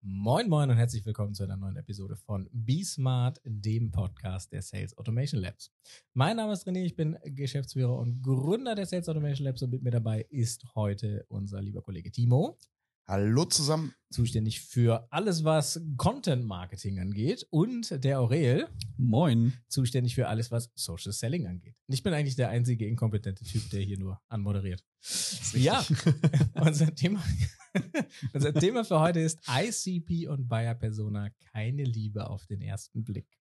[0.00, 4.62] Moin Moin und herzlich willkommen zu einer neuen Episode von Be Smart, dem Podcast der
[4.62, 5.72] Sales Automation Labs.
[6.14, 9.82] Mein Name ist René, ich bin Geschäftsführer und Gründer der Sales Automation Labs und mit
[9.82, 12.56] mir dabei ist heute unser lieber Kollege Timo.
[13.10, 13.94] Hallo zusammen.
[14.10, 17.46] Zuständig für alles, was Content Marketing angeht.
[17.48, 18.68] Und der Aurel.
[18.98, 19.54] Moin.
[19.66, 21.74] Zuständig für alles, was Social Selling angeht.
[21.86, 24.84] Und ich bin eigentlich der einzige inkompetente Typ, der hier nur anmoderiert.
[25.54, 25.82] Ja,
[26.60, 27.24] unser Thema,
[28.34, 31.30] unser Thema für heute ist ICP und Buyer Persona.
[31.52, 33.38] Keine Liebe auf den ersten Blick.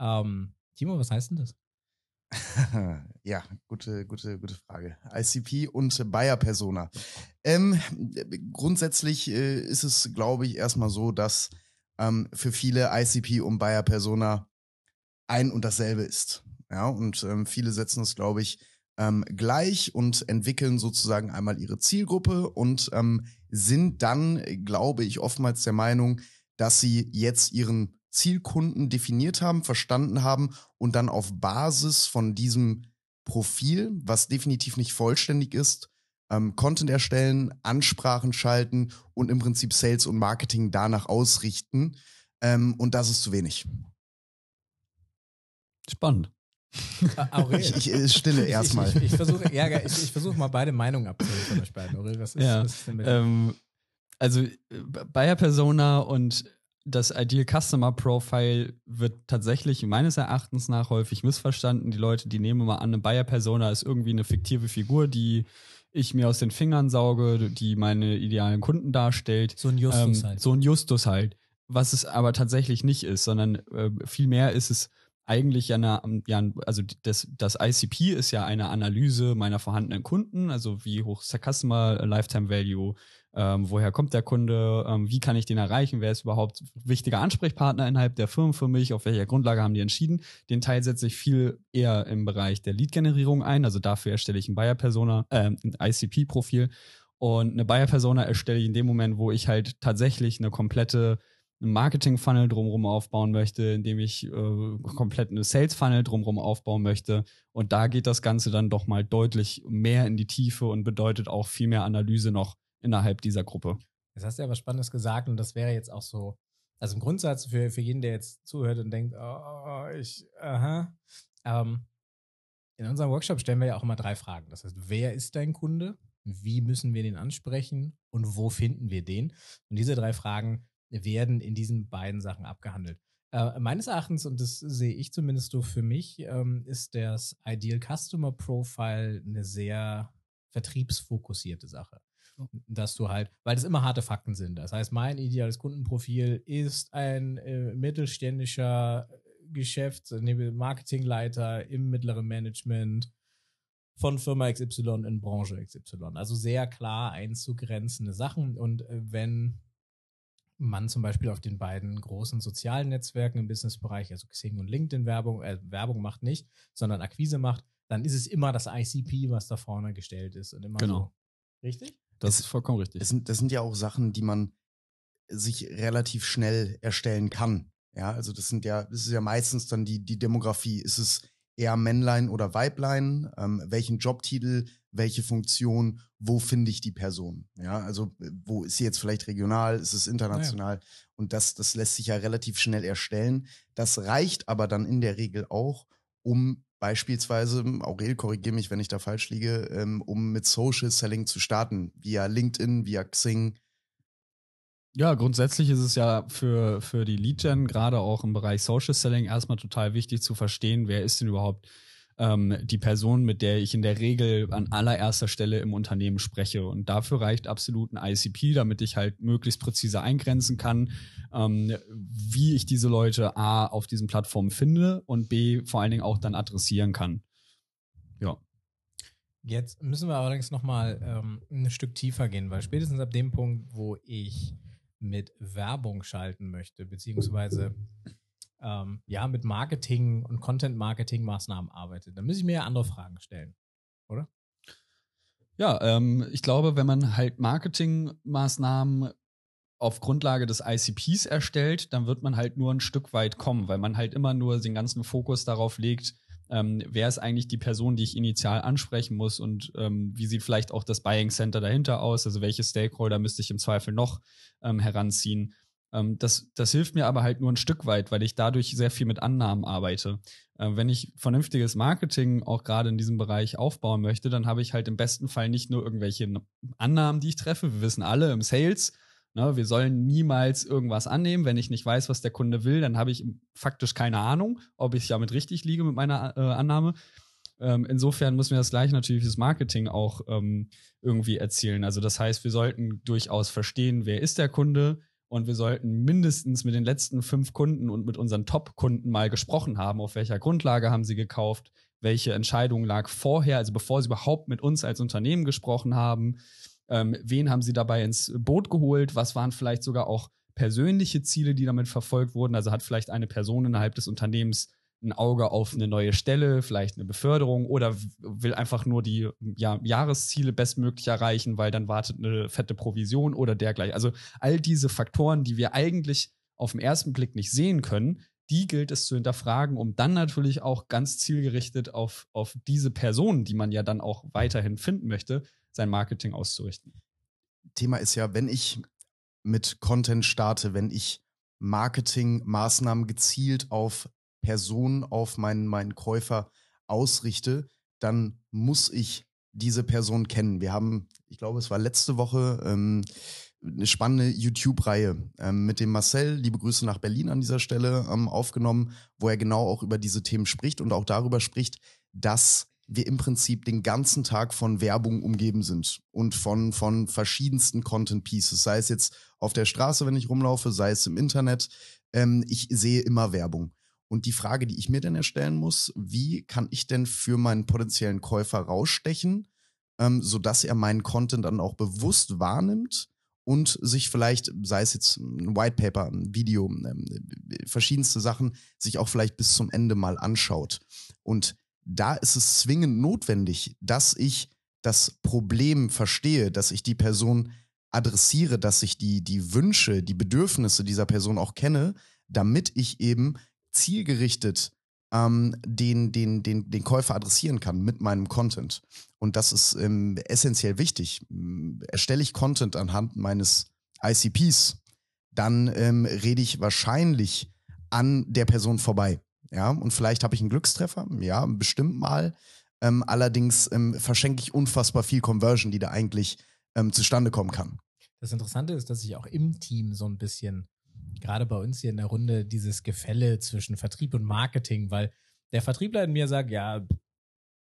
[0.00, 1.54] Ähm, Timo, was heißt denn das?
[3.24, 4.96] ja, gute, gute, gute Frage.
[5.14, 6.90] ICP und Buyer Persona.
[7.44, 7.80] Ähm,
[8.52, 11.50] grundsätzlich äh, ist es, glaube ich, erstmal so, dass
[11.98, 14.48] ähm, für viele ICP und Buyer Persona
[15.26, 16.44] ein und dasselbe ist.
[16.70, 18.60] Ja, und ähm, viele setzen es, glaube ich,
[18.96, 25.64] ähm, gleich und entwickeln sozusagen einmal ihre Zielgruppe und ähm, sind dann, glaube ich, oftmals
[25.64, 26.20] der Meinung,
[26.56, 32.82] dass sie jetzt ihren Zielkunden definiert haben, verstanden haben und dann auf Basis von diesem
[33.24, 35.90] Profil, was definitiv nicht vollständig ist,
[36.30, 41.96] ähm, Content erstellen, Ansprachen schalten und im Prinzip Sales und Marketing danach ausrichten.
[42.40, 43.66] Ähm, und das ist zu wenig.
[45.88, 46.30] Spannend.
[47.32, 47.60] Aurel.
[47.60, 48.88] Ich, ich, ich stille erstmal.
[48.88, 51.96] Ich, ich, ich versuche ja, ich, ich versuch mal beide Meinungen abzuholen von euch beiden.
[51.96, 53.54] Aurel, was ist, ja, was ist denn mit ähm,
[54.18, 54.46] Also
[55.12, 56.44] Bayer Persona und
[56.90, 61.90] das Ideal Customer Profile wird tatsächlich meines Erachtens nach häufig missverstanden.
[61.90, 65.44] Die Leute, die nehmen immer an, eine Buyer Persona ist irgendwie eine fiktive Figur, die
[65.92, 69.54] ich mir aus den Fingern sauge, die meine idealen Kunden darstellt.
[69.56, 70.40] So ein Justus ähm, halt.
[70.40, 71.36] So ein Justus halt.
[71.68, 74.90] Was es aber tatsächlich nicht ist, sondern äh, vielmehr ist es
[75.26, 80.50] eigentlich ja eine, ja, also das, das ICP ist ja eine Analyse meiner vorhandenen Kunden,
[80.50, 82.94] also wie hoch ist der Customer Lifetime Value,
[83.34, 87.20] ähm, woher kommt der Kunde, ähm, wie kann ich den erreichen, wer ist überhaupt wichtiger
[87.20, 90.22] Ansprechpartner innerhalb der Firmen für mich, auf welcher Grundlage haben die entschieden.
[90.48, 94.48] Den Teil setze ich viel eher im Bereich der Lead-Generierung ein, also dafür erstelle ich
[94.48, 96.70] ein Buyer-Persona, äh, ein ICP-Profil
[97.18, 101.18] und eine Buyer-Persona erstelle ich in dem Moment, wo ich halt tatsächlich eine komplette
[101.60, 107.24] Marketing-Funnel drumherum aufbauen möchte, indem ich äh, komplett eine Sales-Funnel drumherum aufbauen möchte.
[107.52, 111.28] Und da geht das Ganze dann doch mal deutlich mehr in die Tiefe und bedeutet
[111.28, 113.78] auch viel mehr Analyse noch innerhalb dieser Gruppe.
[114.14, 116.38] Jetzt hast du ja was Spannendes gesagt und das wäre jetzt auch so,
[116.78, 120.92] also im Grundsatz für, für jeden, der jetzt zuhört und denkt, oh, ich, aha.
[121.44, 121.86] Ähm,
[122.78, 124.48] in unserem Workshop stellen wir ja auch immer drei Fragen.
[124.48, 125.98] Das heißt, wer ist dein Kunde?
[126.24, 127.98] Wie müssen wir den ansprechen?
[128.10, 129.32] Und wo finden wir den?
[129.68, 132.98] Und diese drei Fragen werden in diesen beiden Sachen abgehandelt.
[133.32, 137.80] Äh, meines Erachtens, und das sehe ich zumindest so für mich, ähm, ist das Ideal
[137.80, 140.12] Customer Profile eine sehr
[140.50, 142.00] vertriebsfokussierte Sache.
[142.66, 144.56] Dass du halt, weil das immer harte Fakten sind.
[144.56, 149.08] Das heißt, mein ideales Kundenprofil ist ein äh, mittelständischer
[149.52, 153.12] Geschäfts-, Marketingleiter im mittleren Management
[153.96, 156.12] von Firma XY in Branche XY.
[156.14, 158.56] Also sehr klar einzugrenzende Sachen.
[158.56, 159.60] Und äh, wenn
[160.56, 165.06] man zum Beispiel auf den beiden großen sozialen Netzwerken im Businessbereich, also Xing und LinkedIn
[165.06, 169.48] Werbung, äh, Werbung macht nicht, sondern Akquise macht, dann ist es immer das ICP, was
[169.48, 170.98] da vorne gestellt ist und immer genau.
[170.98, 171.12] so.
[171.62, 171.98] Richtig?
[172.20, 173.00] Das ist vollkommen richtig.
[173.00, 174.52] Das sind, das sind ja auch Sachen, die man
[175.28, 177.72] sich relativ schnell erstellen kann.
[177.94, 180.80] Ja, also das sind ja, das ist ja meistens dann die, die Demografie.
[180.80, 181.22] Ist es
[181.56, 183.30] eher Männlein oder Weiblein?
[183.36, 187.48] Ähm, welchen Jobtitel, welche Funktion, wo finde ich die Person?
[187.56, 188.14] Ja, also
[188.44, 190.76] wo ist sie jetzt vielleicht regional, ist es international?
[190.76, 190.86] Ja.
[191.16, 193.46] Und das, das lässt sich ja relativ schnell erstellen.
[193.74, 195.86] Das reicht aber dann in der Regel auch,
[196.22, 201.26] um beispielsweise, Aurel, korrigiere mich, wenn ich da falsch liege, ähm, um mit Social Selling
[201.26, 203.54] zu starten, via LinkedIn, via Xing,
[204.96, 209.26] ja, grundsätzlich ist es ja für, für die Lead-Gen, gerade auch im Bereich Social Selling,
[209.26, 211.68] erstmal total wichtig zu verstehen, wer ist denn überhaupt
[212.18, 216.64] ähm, die Person, mit der ich in der Regel an allererster Stelle im Unternehmen spreche.
[216.66, 220.90] Und dafür reicht absolut ein ICP, damit ich halt möglichst präzise eingrenzen kann,
[221.32, 226.02] ähm, wie ich diese Leute A auf diesen Plattformen finde und B vor allen Dingen
[226.02, 227.22] auch dann adressieren kann.
[228.20, 228.36] Ja.
[229.42, 233.74] Jetzt müssen wir allerdings nochmal ähm, ein Stück tiefer gehen, weil spätestens ab dem Punkt,
[233.74, 234.54] wo ich
[234.98, 237.74] mit Werbung schalten möchte, beziehungsweise
[238.62, 243.54] ähm, ja, mit Marketing und Content-Marketing-Maßnahmen arbeitet, dann muss ich mir ja andere Fragen stellen,
[244.08, 244.28] oder?
[245.56, 249.12] Ja, ähm, ich glaube, wenn man halt Marketingmaßnahmen
[249.78, 253.78] auf Grundlage des ICPs erstellt, dann wird man halt nur ein Stück weit kommen, weil
[253.78, 256.14] man halt immer nur den ganzen Fokus darauf legt,
[256.50, 260.42] ähm, wer ist eigentlich die Person, die ich initial ansprechen muss und ähm, wie sieht
[260.42, 264.20] vielleicht auch das Buying Center dahinter aus, also welche Stakeholder müsste ich im Zweifel noch
[264.62, 265.54] ähm, heranziehen.
[265.92, 268.90] Ähm, das, das hilft mir aber halt nur ein Stück weit, weil ich dadurch sehr
[268.90, 270.20] viel mit Annahmen arbeite.
[270.58, 274.72] Äh, wenn ich vernünftiges Marketing auch gerade in diesem Bereich aufbauen möchte, dann habe ich
[274.72, 276.32] halt im besten Fall nicht nur irgendwelche
[276.78, 277.72] Annahmen, die ich treffe.
[277.74, 278.92] Wir wissen alle im Sales,
[279.34, 281.44] ne, wir sollen niemals irgendwas annehmen.
[281.44, 284.94] Wenn ich nicht weiß, was der Kunde will, dann habe ich faktisch keine Ahnung, ob
[284.94, 286.94] ich damit richtig liege mit meiner äh, Annahme.
[287.58, 290.70] Ähm, insofern müssen wir das gleiche natürlich fürs Marketing auch ähm,
[291.02, 291.84] irgendwie erzielen.
[291.84, 296.64] Also das heißt, wir sollten durchaus verstehen, wer ist der Kunde, und wir sollten mindestens
[296.64, 300.00] mit den letzten fünf Kunden und mit unseren Top-Kunden mal gesprochen haben.
[300.00, 301.70] Auf welcher Grundlage haben sie gekauft?
[302.00, 306.38] Welche Entscheidung lag vorher, also bevor sie überhaupt mit uns als Unternehmen gesprochen haben?
[306.88, 309.14] Ähm, wen haben sie dabei ins Boot geholt?
[309.14, 312.56] Was waren vielleicht sogar auch persönliche Ziele, die damit verfolgt wurden?
[312.56, 316.96] Also hat vielleicht eine Person innerhalb des Unternehmens ein Auge auf eine neue Stelle, vielleicht
[316.96, 322.48] eine Beförderung oder will einfach nur die ja, Jahresziele bestmöglich erreichen, weil dann wartet eine
[322.48, 323.94] fette Provision oder dergleichen.
[323.94, 328.66] Also all diese Faktoren, die wir eigentlich auf den ersten Blick nicht sehen können, die
[328.66, 333.54] gilt es zu hinterfragen, um dann natürlich auch ganz zielgerichtet auf, auf diese Personen, die
[333.54, 336.92] man ja dann auch weiterhin finden möchte, sein Marketing auszurichten.
[337.74, 338.82] Thema ist ja, wenn ich
[339.42, 341.22] mit Content starte, wenn ich
[341.60, 344.08] Marketingmaßnahmen gezielt auf
[344.42, 346.50] Person auf meinen, meinen Käufer
[346.86, 350.60] ausrichte, dann muss ich diese Person kennen.
[350.60, 353.02] Wir haben, ich glaube, es war letzte Woche ähm,
[353.62, 358.28] eine spannende YouTube-Reihe ähm, mit dem Marcel, liebe Grüße nach Berlin an dieser Stelle, ähm,
[358.28, 361.78] aufgenommen, wo er genau auch über diese Themen spricht und auch darüber spricht,
[362.12, 367.84] dass wir im Prinzip den ganzen Tag von Werbung umgeben sind und von, von verschiedensten
[367.84, 371.68] Content Pieces, sei es jetzt auf der Straße, wenn ich rumlaufe, sei es im Internet.
[372.12, 373.72] Ähm, ich sehe immer Werbung.
[374.10, 377.66] Und die Frage, die ich mir dann erstellen muss, wie kann ich denn für meinen
[377.66, 379.46] potenziellen Käufer rausstechen,
[380.00, 383.08] ähm, sodass er meinen Content dann auch bewusst wahrnimmt
[383.44, 387.06] und sich vielleicht, sei es jetzt ein White Paper, ein Video, ähm,
[387.66, 390.80] verschiedenste Sachen, sich auch vielleicht bis zum Ende mal anschaut.
[391.22, 394.50] Und da ist es zwingend notwendig, dass ich
[394.82, 397.52] das Problem verstehe, dass ich die Person
[397.92, 401.94] adressiere, dass ich die, die Wünsche, die Bedürfnisse dieser Person auch kenne,
[402.28, 403.34] damit ich eben
[403.72, 404.72] zielgerichtet
[405.12, 408.82] ähm, den, den, den, den Käufer adressieren kann mit meinem Content.
[409.18, 411.26] Und das ist ähm, essentiell wichtig.
[411.88, 413.70] Erstelle ich Content anhand meines
[414.02, 414.76] ICPs,
[415.32, 417.50] dann ähm, rede ich wahrscheinlich
[417.90, 419.20] an der Person vorbei.
[419.52, 422.34] Ja, und vielleicht habe ich einen Glückstreffer, ja, bestimmt mal.
[422.80, 426.38] Ähm, allerdings ähm, verschenke ich unfassbar viel Conversion, die da eigentlich
[426.76, 427.78] ähm, zustande kommen kann.
[428.20, 430.68] Das Interessante ist, dass ich auch im Team so ein bisschen
[431.20, 435.12] gerade bei uns hier in der Runde dieses Gefälle zwischen Vertrieb und Marketing, weil
[435.52, 436.86] der Vertriebler in mir sagt, ja,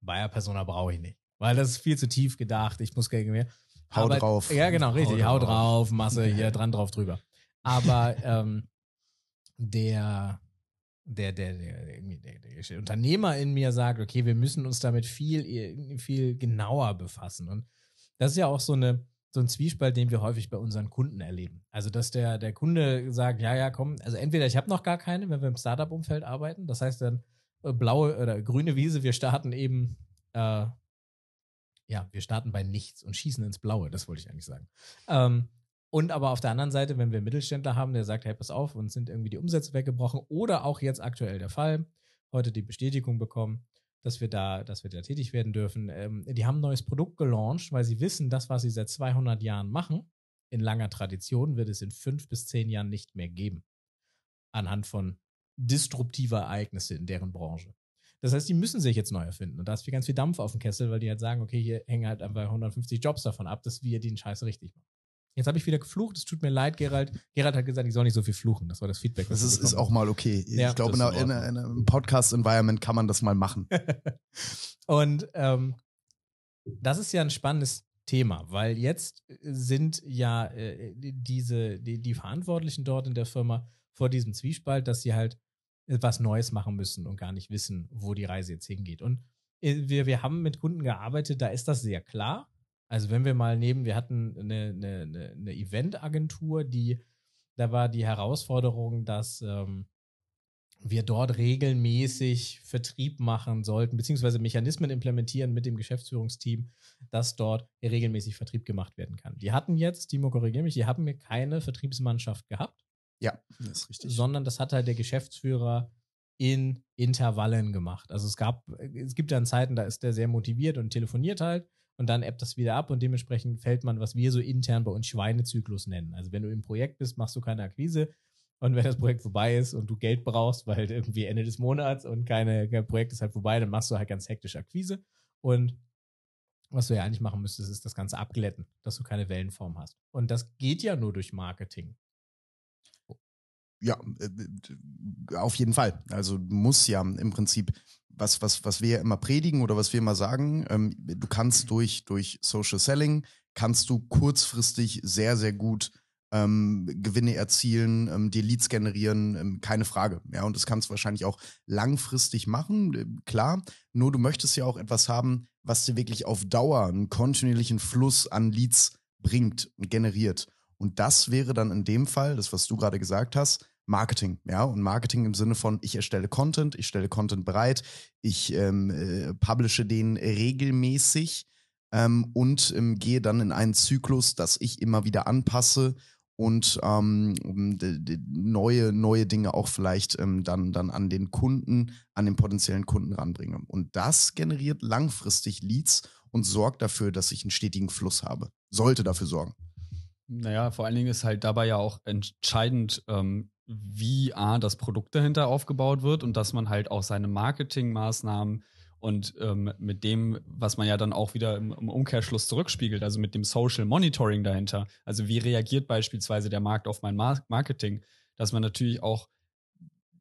[0.01, 3.31] Bayer Persona brauche ich nicht, weil das ist viel zu tief gedacht, ich muss gegen
[3.31, 3.47] mir.
[3.95, 4.51] Hau Aber, drauf.
[4.51, 7.21] Ja, genau, richtig, hau, hau drauf, Masse hier dran drauf drüber.
[7.63, 8.67] Aber ähm,
[9.57, 10.39] der,
[11.05, 15.97] der, der, der, der, der, Unternehmer in mir sagt, okay, wir müssen uns damit viel,
[15.97, 17.49] viel genauer befassen.
[17.49, 17.65] Und
[18.17, 21.21] das ist ja auch so eine, so ein Zwiespalt, den wir häufig bei unseren Kunden
[21.21, 21.63] erleben.
[21.71, 24.97] Also, dass der, der Kunde sagt, ja, ja, komm, also entweder ich habe noch gar
[24.97, 27.23] keine, wenn wir im Startup-Umfeld arbeiten, das heißt dann
[27.63, 29.97] äh, blaue oder grüne Wiese, wir starten eben,
[30.33, 30.65] äh,
[31.89, 34.67] ja, wir starten bei nichts und schießen ins Blaue, das wollte ich eigentlich sagen.
[35.07, 35.49] Ähm,
[35.89, 38.75] und aber auf der anderen Seite, wenn wir Mittelständler haben, der sagt, hey, pass auf,
[38.75, 41.85] uns sind irgendwie die Umsätze weggebrochen oder auch jetzt aktuell der Fall,
[42.31, 43.65] heute die Bestätigung bekommen,
[44.07, 45.89] dass wir da, dass wir da tätig werden dürfen.
[45.89, 49.43] Ähm, die haben ein neues Produkt gelauncht, weil sie wissen, das, was sie seit 200
[49.43, 50.09] Jahren machen,
[50.49, 53.63] in langer Tradition, wird es in fünf bis zehn Jahren nicht mehr geben.
[54.53, 55.19] Anhand von
[55.57, 57.73] disruptiver Ereignisse in deren Branche.
[58.21, 59.59] Das heißt, die müssen sich jetzt neu erfinden.
[59.59, 61.61] Und da ist viel ganz viel Dampf auf dem Kessel, weil die halt sagen, okay,
[61.61, 64.96] hier hängen halt einfach 150 Jobs davon ab, dass wir den Scheiß richtig machen.
[65.37, 67.11] Jetzt habe ich wieder geflucht, es tut mir leid, Gerald.
[67.35, 68.67] Gerald hat gesagt, ich soll nicht so viel fluchen.
[68.67, 69.29] Das war das Feedback.
[69.29, 70.43] Das ist, ist auch mal okay.
[70.47, 73.69] Ja, ich glaube, in, in, in, einem Podcast-Environment kann man das mal machen.
[74.87, 75.75] und ähm,
[76.65, 82.83] das ist ja ein spannendes Thema, weil jetzt sind ja äh, diese, die, die Verantwortlichen
[82.83, 85.37] dort in der Firma vor diesem Zwiespalt, dass sie halt
[85.85, 89.03] was Neues machen müssen und gar nicht wissen, wo die Reise jetzt hingeht.
[89.03, 89.23] Und
[89.61, 92.49] äh, wir, wir haben mit Kunden gearbeitet, da ist das sehr klar.
[92.89, 97.03] Also wenn wir mal nehmen, wir hatten eine, eine, eine Eventagentur, die,
[97.55, 99.87] da war die Herausforderung, dass ähm,
[100.79, 106.69] wir dort regelmäßig Vertrieb machen sollten, beziehungsweise Mechanismen implementieren mit dem Geschäftsführungsteam,
[107.09, 109.37] dass dort regelmäßig Vertrieb gemacht werden kann.
[109.37, 112.85] Die hatten jetzt, Timo korrigiere mich, die haben mir keine Vertriebsmannschaft gehabt.
[113.19, 114.15] Ja, das ist richtig.
[114.15, 115.91] Sondern das hat halt der Geschäftsführer
[116.37, 118.11] in Intervallen gemacht.
[118.11, 118.63] Also es gab,
[118.93, 122.41] es gibt dann Zeiten, da ist der sehr motiviert und telefoniert halt und dann ebbt
[122.41, 126.13] das wieder ab und dementsprechend fällt man, was wir so intern bei uns Schweinezyklus nennen.
[126.13, 128.09] Also wenn du im Projekt bist, machst du keine Akquise
[128.59, 131.59] und wenn das Projekt vorbei ist und du Geld brauchst, weil halt irgendwie Ende des
[131.59, 135.03] Monats und keine, kein Projekt ist halt vorbei, dann machst du halt ganz hektisch Akquise
[135.41, 135.77] und
[136.69, 139.97] was du ja eigentlich machen müsstest, ist das Ganze abglätten, dass du keine Wellenform hast.
[140.11, 141.95] Und das geht ja nur durch Marketing.
[143.79, 146.03] Ja, äh, auf jeden Fall.
[146.09, 147.71] Also muss ja im Prinzip,
[148.17, 152.05] was, was, was wir immer predigen oder was wir immer sagen, ähm, du kannst durch,
[152.05, 155.91] durch Social Selling, kannst du kurzfristig sehr, sehr gut
[156.31, 160.21] ähm, Gewinne erzielen, ähm, dir Leads generieren, ähm, keine Frage.
[160.33, 163.61] Ja, und das kannst du wahrscheinlich auch langfristig machen, äh, klar.
[163.93, 168.27] Nur du möchtest ja auch etwas haben, was dir wirklich auf Dauer einen kontinuierlichen Fluss
[168.27, 170.47] an Leads bringt und generiert.
[170.77, 174.63] Und das wäre dann in dem Fall, das, was du gerade gesagt hast, Marketing, ja,
[174.63, 177.83] und Marketing im Sinne von, ich erstelle Content, ich stelle Content bereit,
[178.21, 181.47] ich ähm, äh, publishe den regelmäßig
[181.91, 185.95] ähm, und ähm, gehe dann in einen Zyklus, dass ich immer wieder anpasse
[186.35, 187.33] und ähm,
[188.29, 193.13] neue, neue Dinge auch vielleicht ähm, dann, dann an den Kunden, an den potenziellen Kunden
[193.13, 193.59] ranbringe.
[193.67, 198.49] Und das generiert langfristig Leads und sorgt dafür, dass ich einen stetigen Fluss habe.
[198.69, 199.55] Sollte dafür sorgen.
[200.27, 205.13] Naja, vor allen Dingen ist halt dabei ja auch entscheidend, ähm, wie A, das Produkt
[205.13, 208.63] dahinter aufgebaut wird und dass man halt auch seine Marketingmaßnahmen
[208.99, 213.19] und ähm, mit dem, was man ja dann auch wieder im, im, Umkehrschluss zurückspiegelt, also
[213.19, 218.03] mit dem Social Monitoring dahinter, also wie reagiert beispielsweise der Markt auf mein Mar Marketing,
[218.35, 219.27] dass man natürlich auch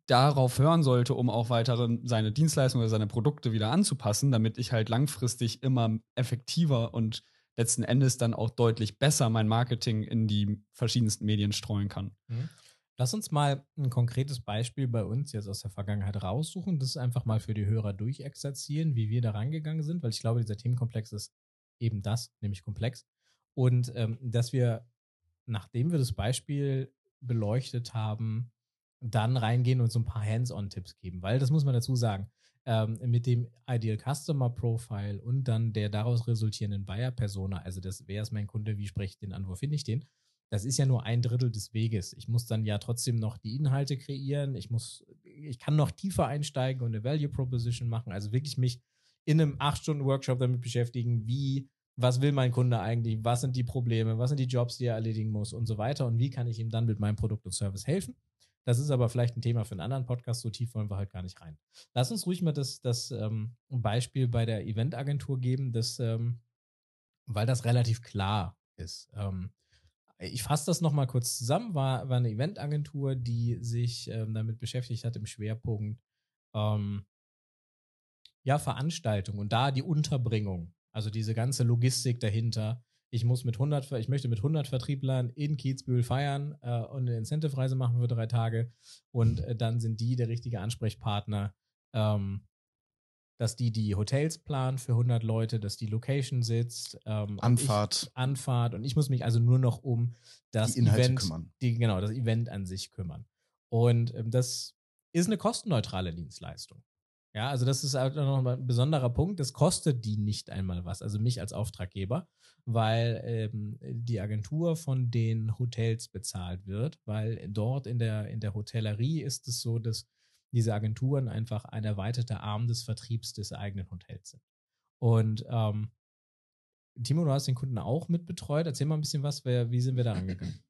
[0.07, 4.73] darauf hören sollte, um auch weitere seine Dienstleistungen oder seine Produkte wieder anzupassen, damit ich
[4.73, 7.25] halt langfristig immer effektiver und
[7.57, 12.13] letzten Endes dann auch deutlich besser mein Marketing in die verschiedensten Medien streuen kann.
[12.29, 12.49] Mhm.
[12.99, 16.79] Lass uns mal ein konkretes Beispiel bei uns jetzt aus der Vergangenheit raussuchen.
[16.79, 20.41] Das einfach mal für die Hörer durchexerzieren, wie wir da rangegangen sind, weil ich glaube,
[20.41, 21.35] dieser Themenkomplex ist
[21.79, 23.07] eben das, nämlich komplex.
[23.55, 24.87] Und ähm, dass wir,
[25.45, 28.51] nachdem wir das Beispiel beleuchtet haben,
[29.01, 32.31] dann reingehen und so ein paar Hands-on-Tipps geben, weil das muss man dazu sagen.
[32.65, 38.09] Ähm, mit dem Ideal Customer Profile und dann der daraus resultierenden Buyer Persona, also das,
[38.09, 40.05] wer ist mein Kunde, wie spreche ich den an, wo finde ich den,
[40.51, 42.13] das ist ja nur ein Drittel des Weges.
[42.13, 44.55] Ich muss dann ja trotzdem noch die Inhalte kreieren.
[44.55, 48.13] Ich muss, ich kann noch tiefer einsteigen und eine Value Proposition machen.
[48.13, 48.81] Also wirklich mich
[49.25, 53.25] in einem acht Stunden Workshop damit beschäftigen, wie, was will mein Kunde eigentlich?
[53.25, 54.19] Was sind die Probleme?
[54.19, 56.07] Was sind die Jobs, die er erledigen muss und so weiter?
[56.07, 58.15] Und wie kann ich ihm dann mit meinem Produkt und Service helfen?
[58.65, 60.43] Das ist aber vielleicht ein Thema für einen anderen Podcast.
[60.43, 61.57] So tief wollen wir halt gar nicht rein.
[61.95, 66.41] Lass uns ruhig mal das, das ähm, Beispiel bei der Eventagentur geben, das, ähm,
[67.27, 69.09] weil das relativ klar ist.
[69.15, 69.51] Ähm,
[70.19, 75.05] ich fasse das nochmal kurz zusammen, war, war eine Eventagentur, die sich ähm, damit beschäftigt
[75.05, 76.01] hat im Schwerpunkt
[76.55, 77.05] ähm,
[78.45, 82.83] ja, Veranstaltung und da die Unterbringung, also diese ganze Logistik dahinter.
[83.11, 87.19] Ich muss mit 100, ich möchte mit 100 Vertrieblern in Kiezbühel feiern äh, und eine
[87.19, 88.73] Incentive-Reise machen für drei Tage.
[89.11, 91.55] Und äh, dann sind die der richtige Ansprechpartner
[91.93, 92.47] ähm,
[93.39, 96.99] dass die die Hotels planen für 100 Leute, dass die Location sitzt.
[97.07, 98.05] Ähm, Anfahrt.
[98.05, 98.75] Ich, Anfahrt.
[98.75, 100.15] Und ich muss mich also nur noch um
[100.51, 101.53] das die Inhalte Event, kümmern.
[101.61, 103.27] Die, genau, das Event an sich kümmern.
[103.69, 104.75] Und ähm, das
[105.13, 106.83] ist eine kostenneutrale Dienstleistung.
[107.35, 109.41] Ja, also das ist halt noch ein besonderer Punkt.
[109.41, 112.29] Das kostet die nicht einmal was, also mich als Auftraggeber,
[112.65, 118.55] weil ähm, die Agentur von den Hotels bezahlt wird, weil dort in der, in der
[118.55, 120.09] Hotellerie ist es so, dass
[120.57, 124.43] diese Agenturen einfach ein erweiterter Arm des Vertriebs des eigenen Hotels sind.
[124.99, 125.91] Und ähm,
[127.03, 128.67] Timo, du hast den Kunden auch mitbetreut.
[128.67, 130.59] Erzähl mal ein bisschen was, wer, wie sind wir da angegangen?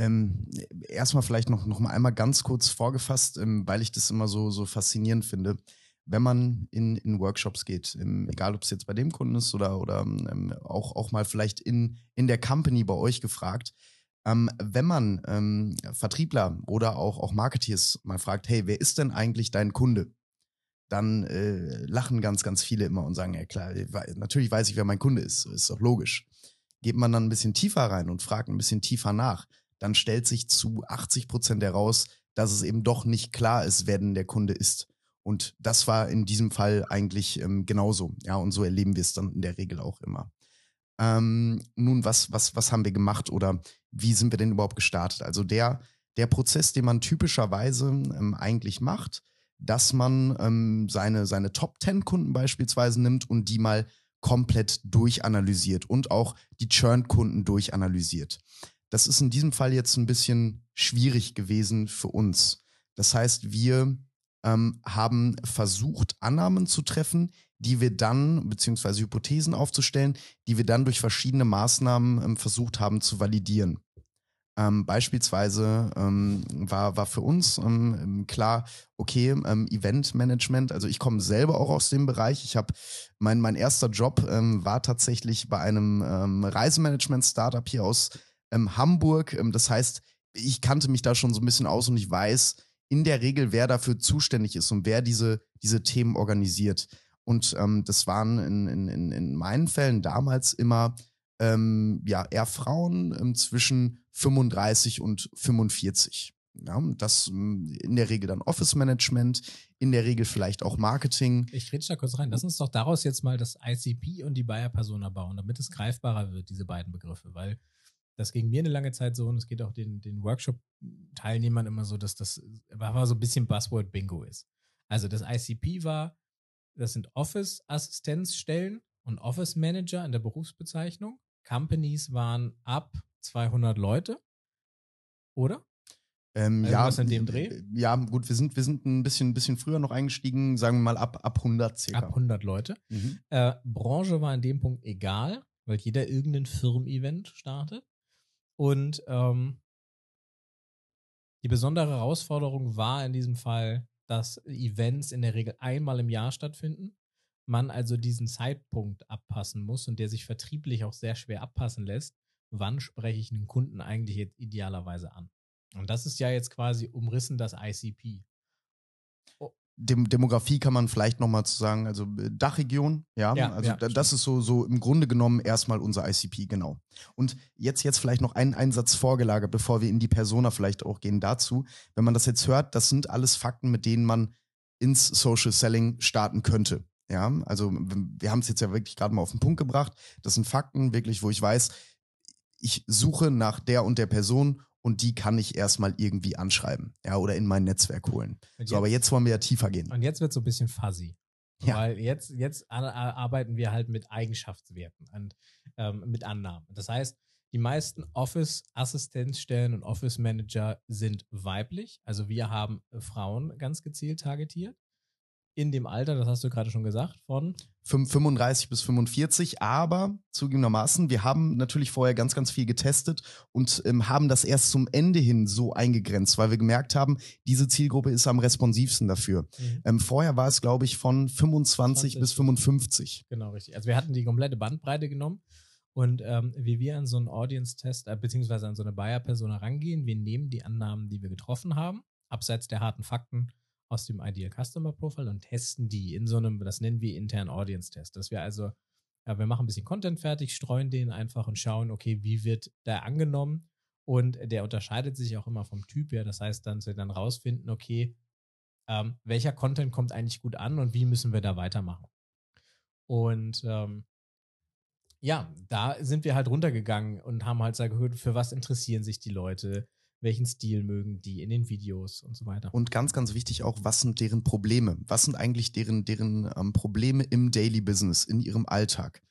[0.00, 0.46] Ähm,
[0.86, 4.48] erstmal vielleicht noch, noch mal einmal ganz kurz vorgefasst, ähm, weil ich das immer so,
[4.52, 5.56] so faszinierend finde.
[6.06, 9.56] Wenn man in, in Workshops geht, ähm, egal ob es jetzt bei dem Kunden ist
[9.56, 13.74] oder, oder ähm, auch, auch mal vielleicht in, in der Company bei euch gefragt,
[14.24, 19.10] ähm, wenn man ähm, Vertriebler oder auch, auch Marketeers mal fragt, hey, wer ist denn
[19.10, 20.12] eigentlich dein Kunde?
[20.88, 23.74] Dann äh, lachen ganz, ganz viele immer und sagen, ja klar,
[24.16, 26.26] natürlich weiß ich, wer mein Kunde ist, ist doch logisch.
[26.82, 29.46] Geht man dann ein bisschen tiefer rein und fragt ein bisschen tiefer nach,
[29.78, 33.98] dann stellt sich zu 80 Prozent heraus, dass es eben doch nicht klar ist, wer
[33.98, 34.88] denn der Kunde ist.
[35.22, 38.14] Und das war in diesem Fall eigentlich ähm, genauso.
[38.22, 40.30] Ja, und so erleben wir es dann in der Regel auch immer.
[40.98, 43.60] Ähm, nun, was, was, was haben wir gemacht oder
[43.90, 45.22] wie sind wir denn überhaupt gestartet?
[45.22, 45.80] Also der,
[46.16, 49.22] der Prozess, den man typischerweise ähm, eigentlich macht,
[49.58, 53.86] dass man ähm, seine, seine Top 10 Kunden beispielsweise nimmt und die mal
[54.20, 58.38] komplett durchanalysiert und auch die Churn-Kunden durchanalysiert.
[58.90, 62.64] Das ist in diesem Fall jetzt ein bisschen schwierig gewesen für uns.
[62.94, 63.96] Das heißt, wir
[64.44, 70.84] ähm, haben versucht, Annahmen zu treffen, die wir dann, beziehungsweise Hypothesen aufzustellen, die wir dann
[70.84, 73.78] durch verschiedene Maßnahmen ähm, versucht haben zu validieren.
[74.58, 78.64] Ähm, beispielsweise ähm, war, war für uns ähm, klar,
[78.96, 82.44] okay, ähm, Eventmanagement, also ich komme selber auch aus dem Bereich.
[82.44, 82.74] Ich habe
[83.20, 88.10] mein, mein erster Job ähm, war tatsächlich bei einem ähm, Reisemanagement-Startup hier aus
[88.50, 89.36] Hamburg.
[89.52, 90.00] Das heißt,
[90.32, 92.56] ich kannte mich da schon so ein bisschen aus und ich weiß
[92.88, 96.88] in der Regel, wer dafür zuständig ist und wer diese, diese Themen organisiert.
[97.28, 100.94] Und ähm, das waren in, in, in meinen Fällen damals immer
[101.38, 106.34] ähm, ja, eher Frauen ähm, zwischen 35 und 45.
[106.54, 109.42] Ja, das ähm, in der Regel dann Office Management,
[109.78, 111.46] in der Regel vielleicht auch Marketing.
[111.52, 112.30] Ich rede da kurz rein.
[112.30, 115.70] Lass uns doch daraus jetzt mal das ICP und die Buyer Persona bauen, damit es
[115.70, 117.58] greifbarer wird, diese beiden Begriffe, weil
[118.16, 121.84] das ging mir eine lange Zeit so und es geht auch den, den Workshop-Teilnehmern immer
[121.84, 122.40] so, dass das
[122.72, 124.48] aber so ein bisschen Buzzword-Bingo ist.
[124.88, 126.16] Also das ICP war,
[126.78, 131.18] das sind Office-Assistenzstellen und Office Manager in der Berufsbezeichnung.
[131.46, 134.20] Companies waren ab 200 Leute,
[135.34, 135.64] oder?
[136.34, 137.62] Ähm, ja, in dem Dreh?
[137.72, 140.96] Ja, gut, wir sind, wir sind ein bisschen, bisschen früher noch eingestiegen, sagen wir mal
[140.96, 141.98] ab, ab 100 circa.
[141.98, 142.74] Ab 100 Leute.
[142.90, 143.18] Mhm.
[143.30, 147.84] Äh, Branche war in dem Punkt egal, weil jeder irgendein Firmen-Event startet.
[148.56, 149.60] Und ähm,
[151.42, 156.32] die besondere Herausforderung war in diesem Fall, dass Events in der Regel einmal im Jahr
[156.32, 156.96] stattfinden
[157.48, 162.14] man also diesen Zeitpunkt abpassen muss und der sich vertrieblich auch sehr schwer abpassen lässt,
[162.50, 165.30] wann spreche ich einen Kunden eigentlich jetzt idealerweise an?
[165.74, 168.22] Und das ist ja jetzt quasi umrissen das ICP.
[169.80, 173.76] Dem Demografie kann man vielleicht nochmal zu sagen, also äh, Dachregion, ja, ja also ja,
[173.76, 176.78] das ist so, so im Grunde genommen erstmal unser ICP, genau.
[177.14, 181.00] Und jetzt, jetzt vielleicht noch einen Einsatz vorgelagert, bevor wir in die Persona vielleicht auch
[181.00, 181.64] gehen dazu.
[181.94, 184.34] Wenn man das jetzt hört, das sind alles Fakten, mit denen man
[184.80, 186.84] ins Social Selling starten könnte.
[187.10, 189.92] Ja, also wir haben es jetzt ja wirklich gerade mal auf den Punkt gebracht.
[190.22, 191.70] Das sind Fakten, wirklich, wo ich weiß,
[192.60, 197.18] ich suche nach der und der Person und die kann ich erstmal irgendwie anschreiben, ja,
[197.18, 198.40] oder in mein Netzwerk holen.
[198.56, 199.92] Jetzt, so, aber jetzt wollen wir ja tiefer gehen.
[199.92, 201.14] Und jetzt wird es so ein bisschen fuzzy.
[201.60, 201.76] Ja.
[201.76, 205.36] Weil jetzt, jetzt arbeiten wir halt mit Eigenschaftswerten und
[205.76, 206.66] ähm, mit Annahmen.
[206.70, 207.18] Das heißt,
[207.52, 212.00] die meisten Office-Assistenzstellen und Office-Manager sind weiblich.
[212.04, 214.74] Also wir haben Frauen ganz gezielt targetiert
[215.58, 221.10] in dem Alter, das hast du gerade schon gesagt, von 35 bis 45, aber zugegebenermaßen,
[221.10, 225.18] wir haben natürlich vorher ganz, ganz viel getestet und ähm, haben das erst zum Ende
[225.18, 229.48] hin so eingegrenzt, weil wir gemerkt haben, diese Zielgruppe ist am responsivsten dafür.
[229.58, 229.82] Mhm.
[229.84, 232.20] Ähm, vorher war es, glaube ich, von 25 20.
[232.20, 233.26] bis 55.
[233.28, 233.74] Genau, richtig.
[233.74, 235.42] Also wir hatten die komplette Bandbreite genommen
[235.92, 240.06] und ähm, wie wir an so einen Audience-Test, äh, beziehungsweise an so eine Buyer-Persona rangehen,
[240.06, 243.48] wir nehmen die Annahmen, die wir getroffen haben, abseits der harten Fakten,
[243.88, 247.48] aus dem Ideal Customer Profile und testen die in so einem, das nennen wir intern
[247.48, 248.16] Audience Test.
[248.16, 248.70] Dass wir also,
[249.26, 252.70] ja, wir machen ein bisschen Content fertig, streuen den einfach und schauen, okay, wie wird
[252.86, 253.68] der angenommen?
[254.06, 256.24] Und der unterscheidet sich auch immer vom Typ her.
[256.24, 258.16] Das heißt, dann, wir dann rausfinden, okay,
[258.88, 262.06] ähm, welcher Content kommt eigentlich gut an und wie müssen wir da weitermachen?
[263.06, 264.06] Und ähm,
[265.20, 269.30] ja, da sind wir halt runtergegangen und haben halt gesagt, für was interessieren sich die
[269.30, 269.88] Leute?
[270.20, 272.72] Welchen Stil mögen die in den Videos und so weiter.
[272.72, 274.96] Und ganz, ganz wichtig auch, was sind deren Probleme?
[275.06, 279.22] Was sind eigentlich deren, deren ähm, Probleme im Daily Business, in ihrem Alltag?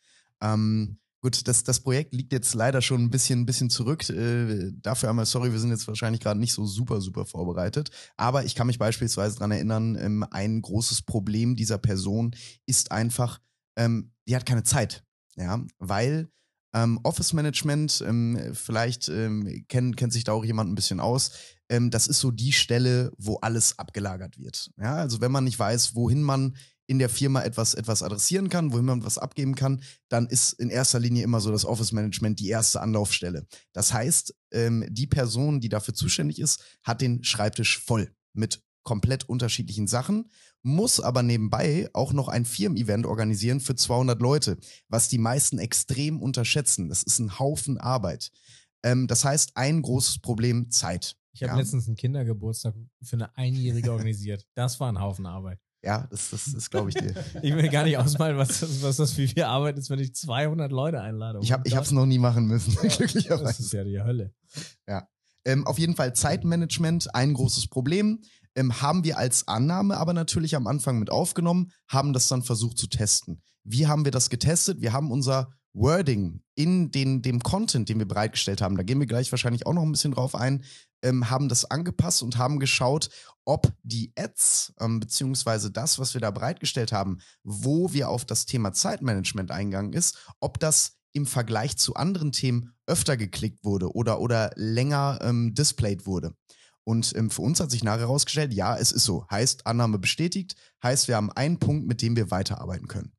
[0.41, 4.09] Ähm, gut, das, das Projekt liegt jetzt leider schon ein bisschen, ein bisschen zurück.
[4.09, 7.89] Äh, dafür einmal sorry, wir sind jetzt wahrscheinlich gerade nicht so super, super vorbereitet.
[8.15, 13.41] Aber ich kann mich beispielsweise daran erinnern, ähm, ein großes Problem dieser Person ist einfach,
[13.75, 15.03] ähm, die hat keine Zeit.
[15.35, 16.31] Ja, weil
[16.73, 21.31] ähm, Office Management, ähm, vielleicht ähm, kennt, kennt sich da auch jemand ein bisschen aus.
[21.69, 24.71] Ähm, das ist so die Stelle, wo alles abgelagert wird.
[24.77, 26.55] Ja, also wenn man nicht weiß, wohin man
[26.87, 30.69] in der Firma etwas, etwas adressieren kann, wohin man was abgeben kann, dann ist in
[30.69, 33.45] erster Linie immer so das Office Management die erste Anlaufstelle.
[33.73, 39.27] Das heißt, ähm, die Person, die dafür zuständig ist, hat den Schreibtisch voll mit komplett
[39.27, 40.31] unterschiedlichen Sachen,
[40.63, 44.57] muss aber nebenbei auch noch ein Firmen-Event organisieren für 200 Leute,
[44.89, 46.89] was die meisten extrem unterschätzen.
[46.89, 48.31] Das ist ein Haufen Arbeit.
[48.83, 51.15] Ähm, das heißt, ein großes Problem, Zeit.
[51.33, 51.59] Ich habe ja.
[51.59, 54.45] letztens einen Kindergeburtstag für eine Einjährige organisiert.
[54.55, 55.59] Das war ein Haufen Arbeit.
[55.83, 57.13] Ja, das, das, das glaube ich dir.
[57.43, 60.15] ich will gar nicht ausmalen, was, das, was das für viel Arbeit ist, wenn ich
[60.15, 61.39] 200 Leute einlade.
[61.41, 63.43] Ich habe es noch nie machen müssen, ja, glücklicherweise.
[63.43, 64.33] Das ist ja die Hölle.
[64.87, 65.07] Ja.
[65.47, 68.19] Ähm, auf jeden Fall Zeitmanagement, ein großes Problem
[68.55, 72.77] ähm, haben wir als Annahme aber natürlich am Anfang mit aufgenommen, haben das dann versucht
[72.77, 73.41] zu testen.
[73.63, 74.81] Wie haben wir das getestet?
[74.81, 79.07] Wir haben unser Wording in den, dem Content, den wir bereitgestellt haben, da gehen wir
[79.07, 80.65] gleich wahrscheinlich auch noch ein bisschen drauf ein,
[81.01, 83.09] ähm, haben das angepasst und haben geschaut,
[83.45, 88.45] ob die Ads, ähm, beziehungsweise das, was wir da bereitgestellt haben, wo wir auf das
[88.45, 94.19] Thema Zeitmanagement eingegangen ist, ob das im Vergleich zu anderen Themen öfter geklickt wurde oder,
[94.19, 96.35] oder länger ähm, displayed wurde.
[96.83, 99.27] Und ähm, für uns hat sich nachher herausgestellt, ja, es ist so.
[99.29, 103.11] Heißt, Annahme bestätigt, heißt, wir haben einen Punkt, mit dem wir weiterarbeiten können.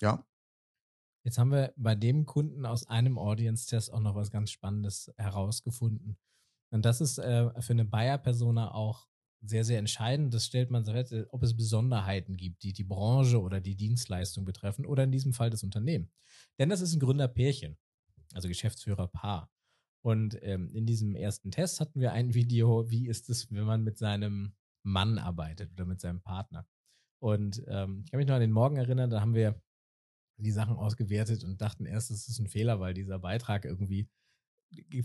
[0.00, 0.24] Ja.
[1.24, 6.18] Jetzt haben wir bei dem Kunden aus einem Audience-Test auch noch was ganz Spannendes herausgefunden.
[6.70, 9.08] Und das ist äh, für eine Buyer-Persona auch
[9.44, 10.32] sehr, sehr entscheidend.
[10.32, 14.86] Das stellt man fest, ob es Besonderheiten gibt, die die Branche oder die Dienstleistung betreffen
[14.86, 16.10] oder in diesem Fall das Unternehmen.
[16.58, 17.76] Denn das ist ein Gründerpärchen,
[18.34, 19.50] also Geschäftsführerpaar.
[20.04, 23.82] Und ähm, in diesem ersten Test hatten wir ein Video, wie ist es, wenn man
[23.82, 26.66] mit seinem Mann arbeitet oder mit seinem Partner.
[27.20, 29.60] Und ähm, ich kann mich noch an den Morgen erinnern, da haben wir
[30.38, 34.08] die Sachen ausgewertet und dachten erst, es ist ein Fehler, weil dieser Beitrag irgendwie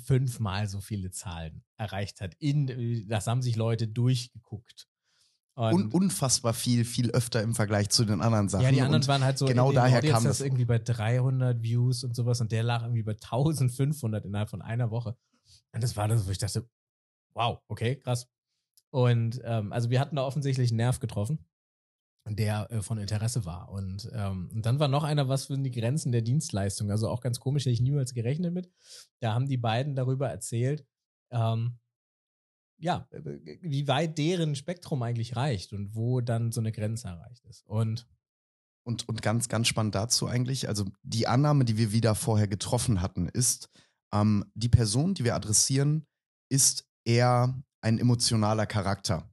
[0.04, 2.36] fünfmal so viele Zahlen erreicht hat.
[2.40, 4.88] In, das haben sich Leute durchgeguckt.
[5.56, 8.64] Und, unfassbar viel, viel öfter im Vergleich zu den anderen Sachen.
[8.64, 9.48] Ja, die anderen und waren halt so.
[9.48, 13.14] Genau daher kam das irgendwie bei 300 Views und sowas und der lag irgendwie bei
[13.14, 15.18] 1500 innerhalb von einer Woche.
[15.72, 16.70] Und das war das, wo ich dachte,
[17.34, 18.28] wow, okay, krass.
[18.92, 21.44] Und ähm, also wir hatten da offensichtlich einen Nerv getroffen
[22.36, 23.70] der äh, von Interesse war.
[23.70, 26.92] Und, ähm, und dann war noch einer, was für die Grenzen der Dienstleistung.
[26.92, 28.72] Also auch ganz komisch, hätte ich niemals gerechnet mit.
[29.20, 30.86] Da haben die beiden darüber erzählt,
[31.32, 31.80] ähm,
[32.80, 33.08] ja,
[33.62, 37.66] wie weit deren Spektrum eigentlich reicht und wo dann so eine Grenze erreicht ist.
[37.66, 38.08] Und
[38.84, 43.02] und, und ganz, ganz spannend dazu eigentlich, also die Annahme, die wir wieder vorher getroffen
[43.02, 43.70] hatten, ist,
[44.14, 46.06] ähm, die Person, die wir adressieren,
[46.50, 49.30] ist eher ein emotionaler Charakter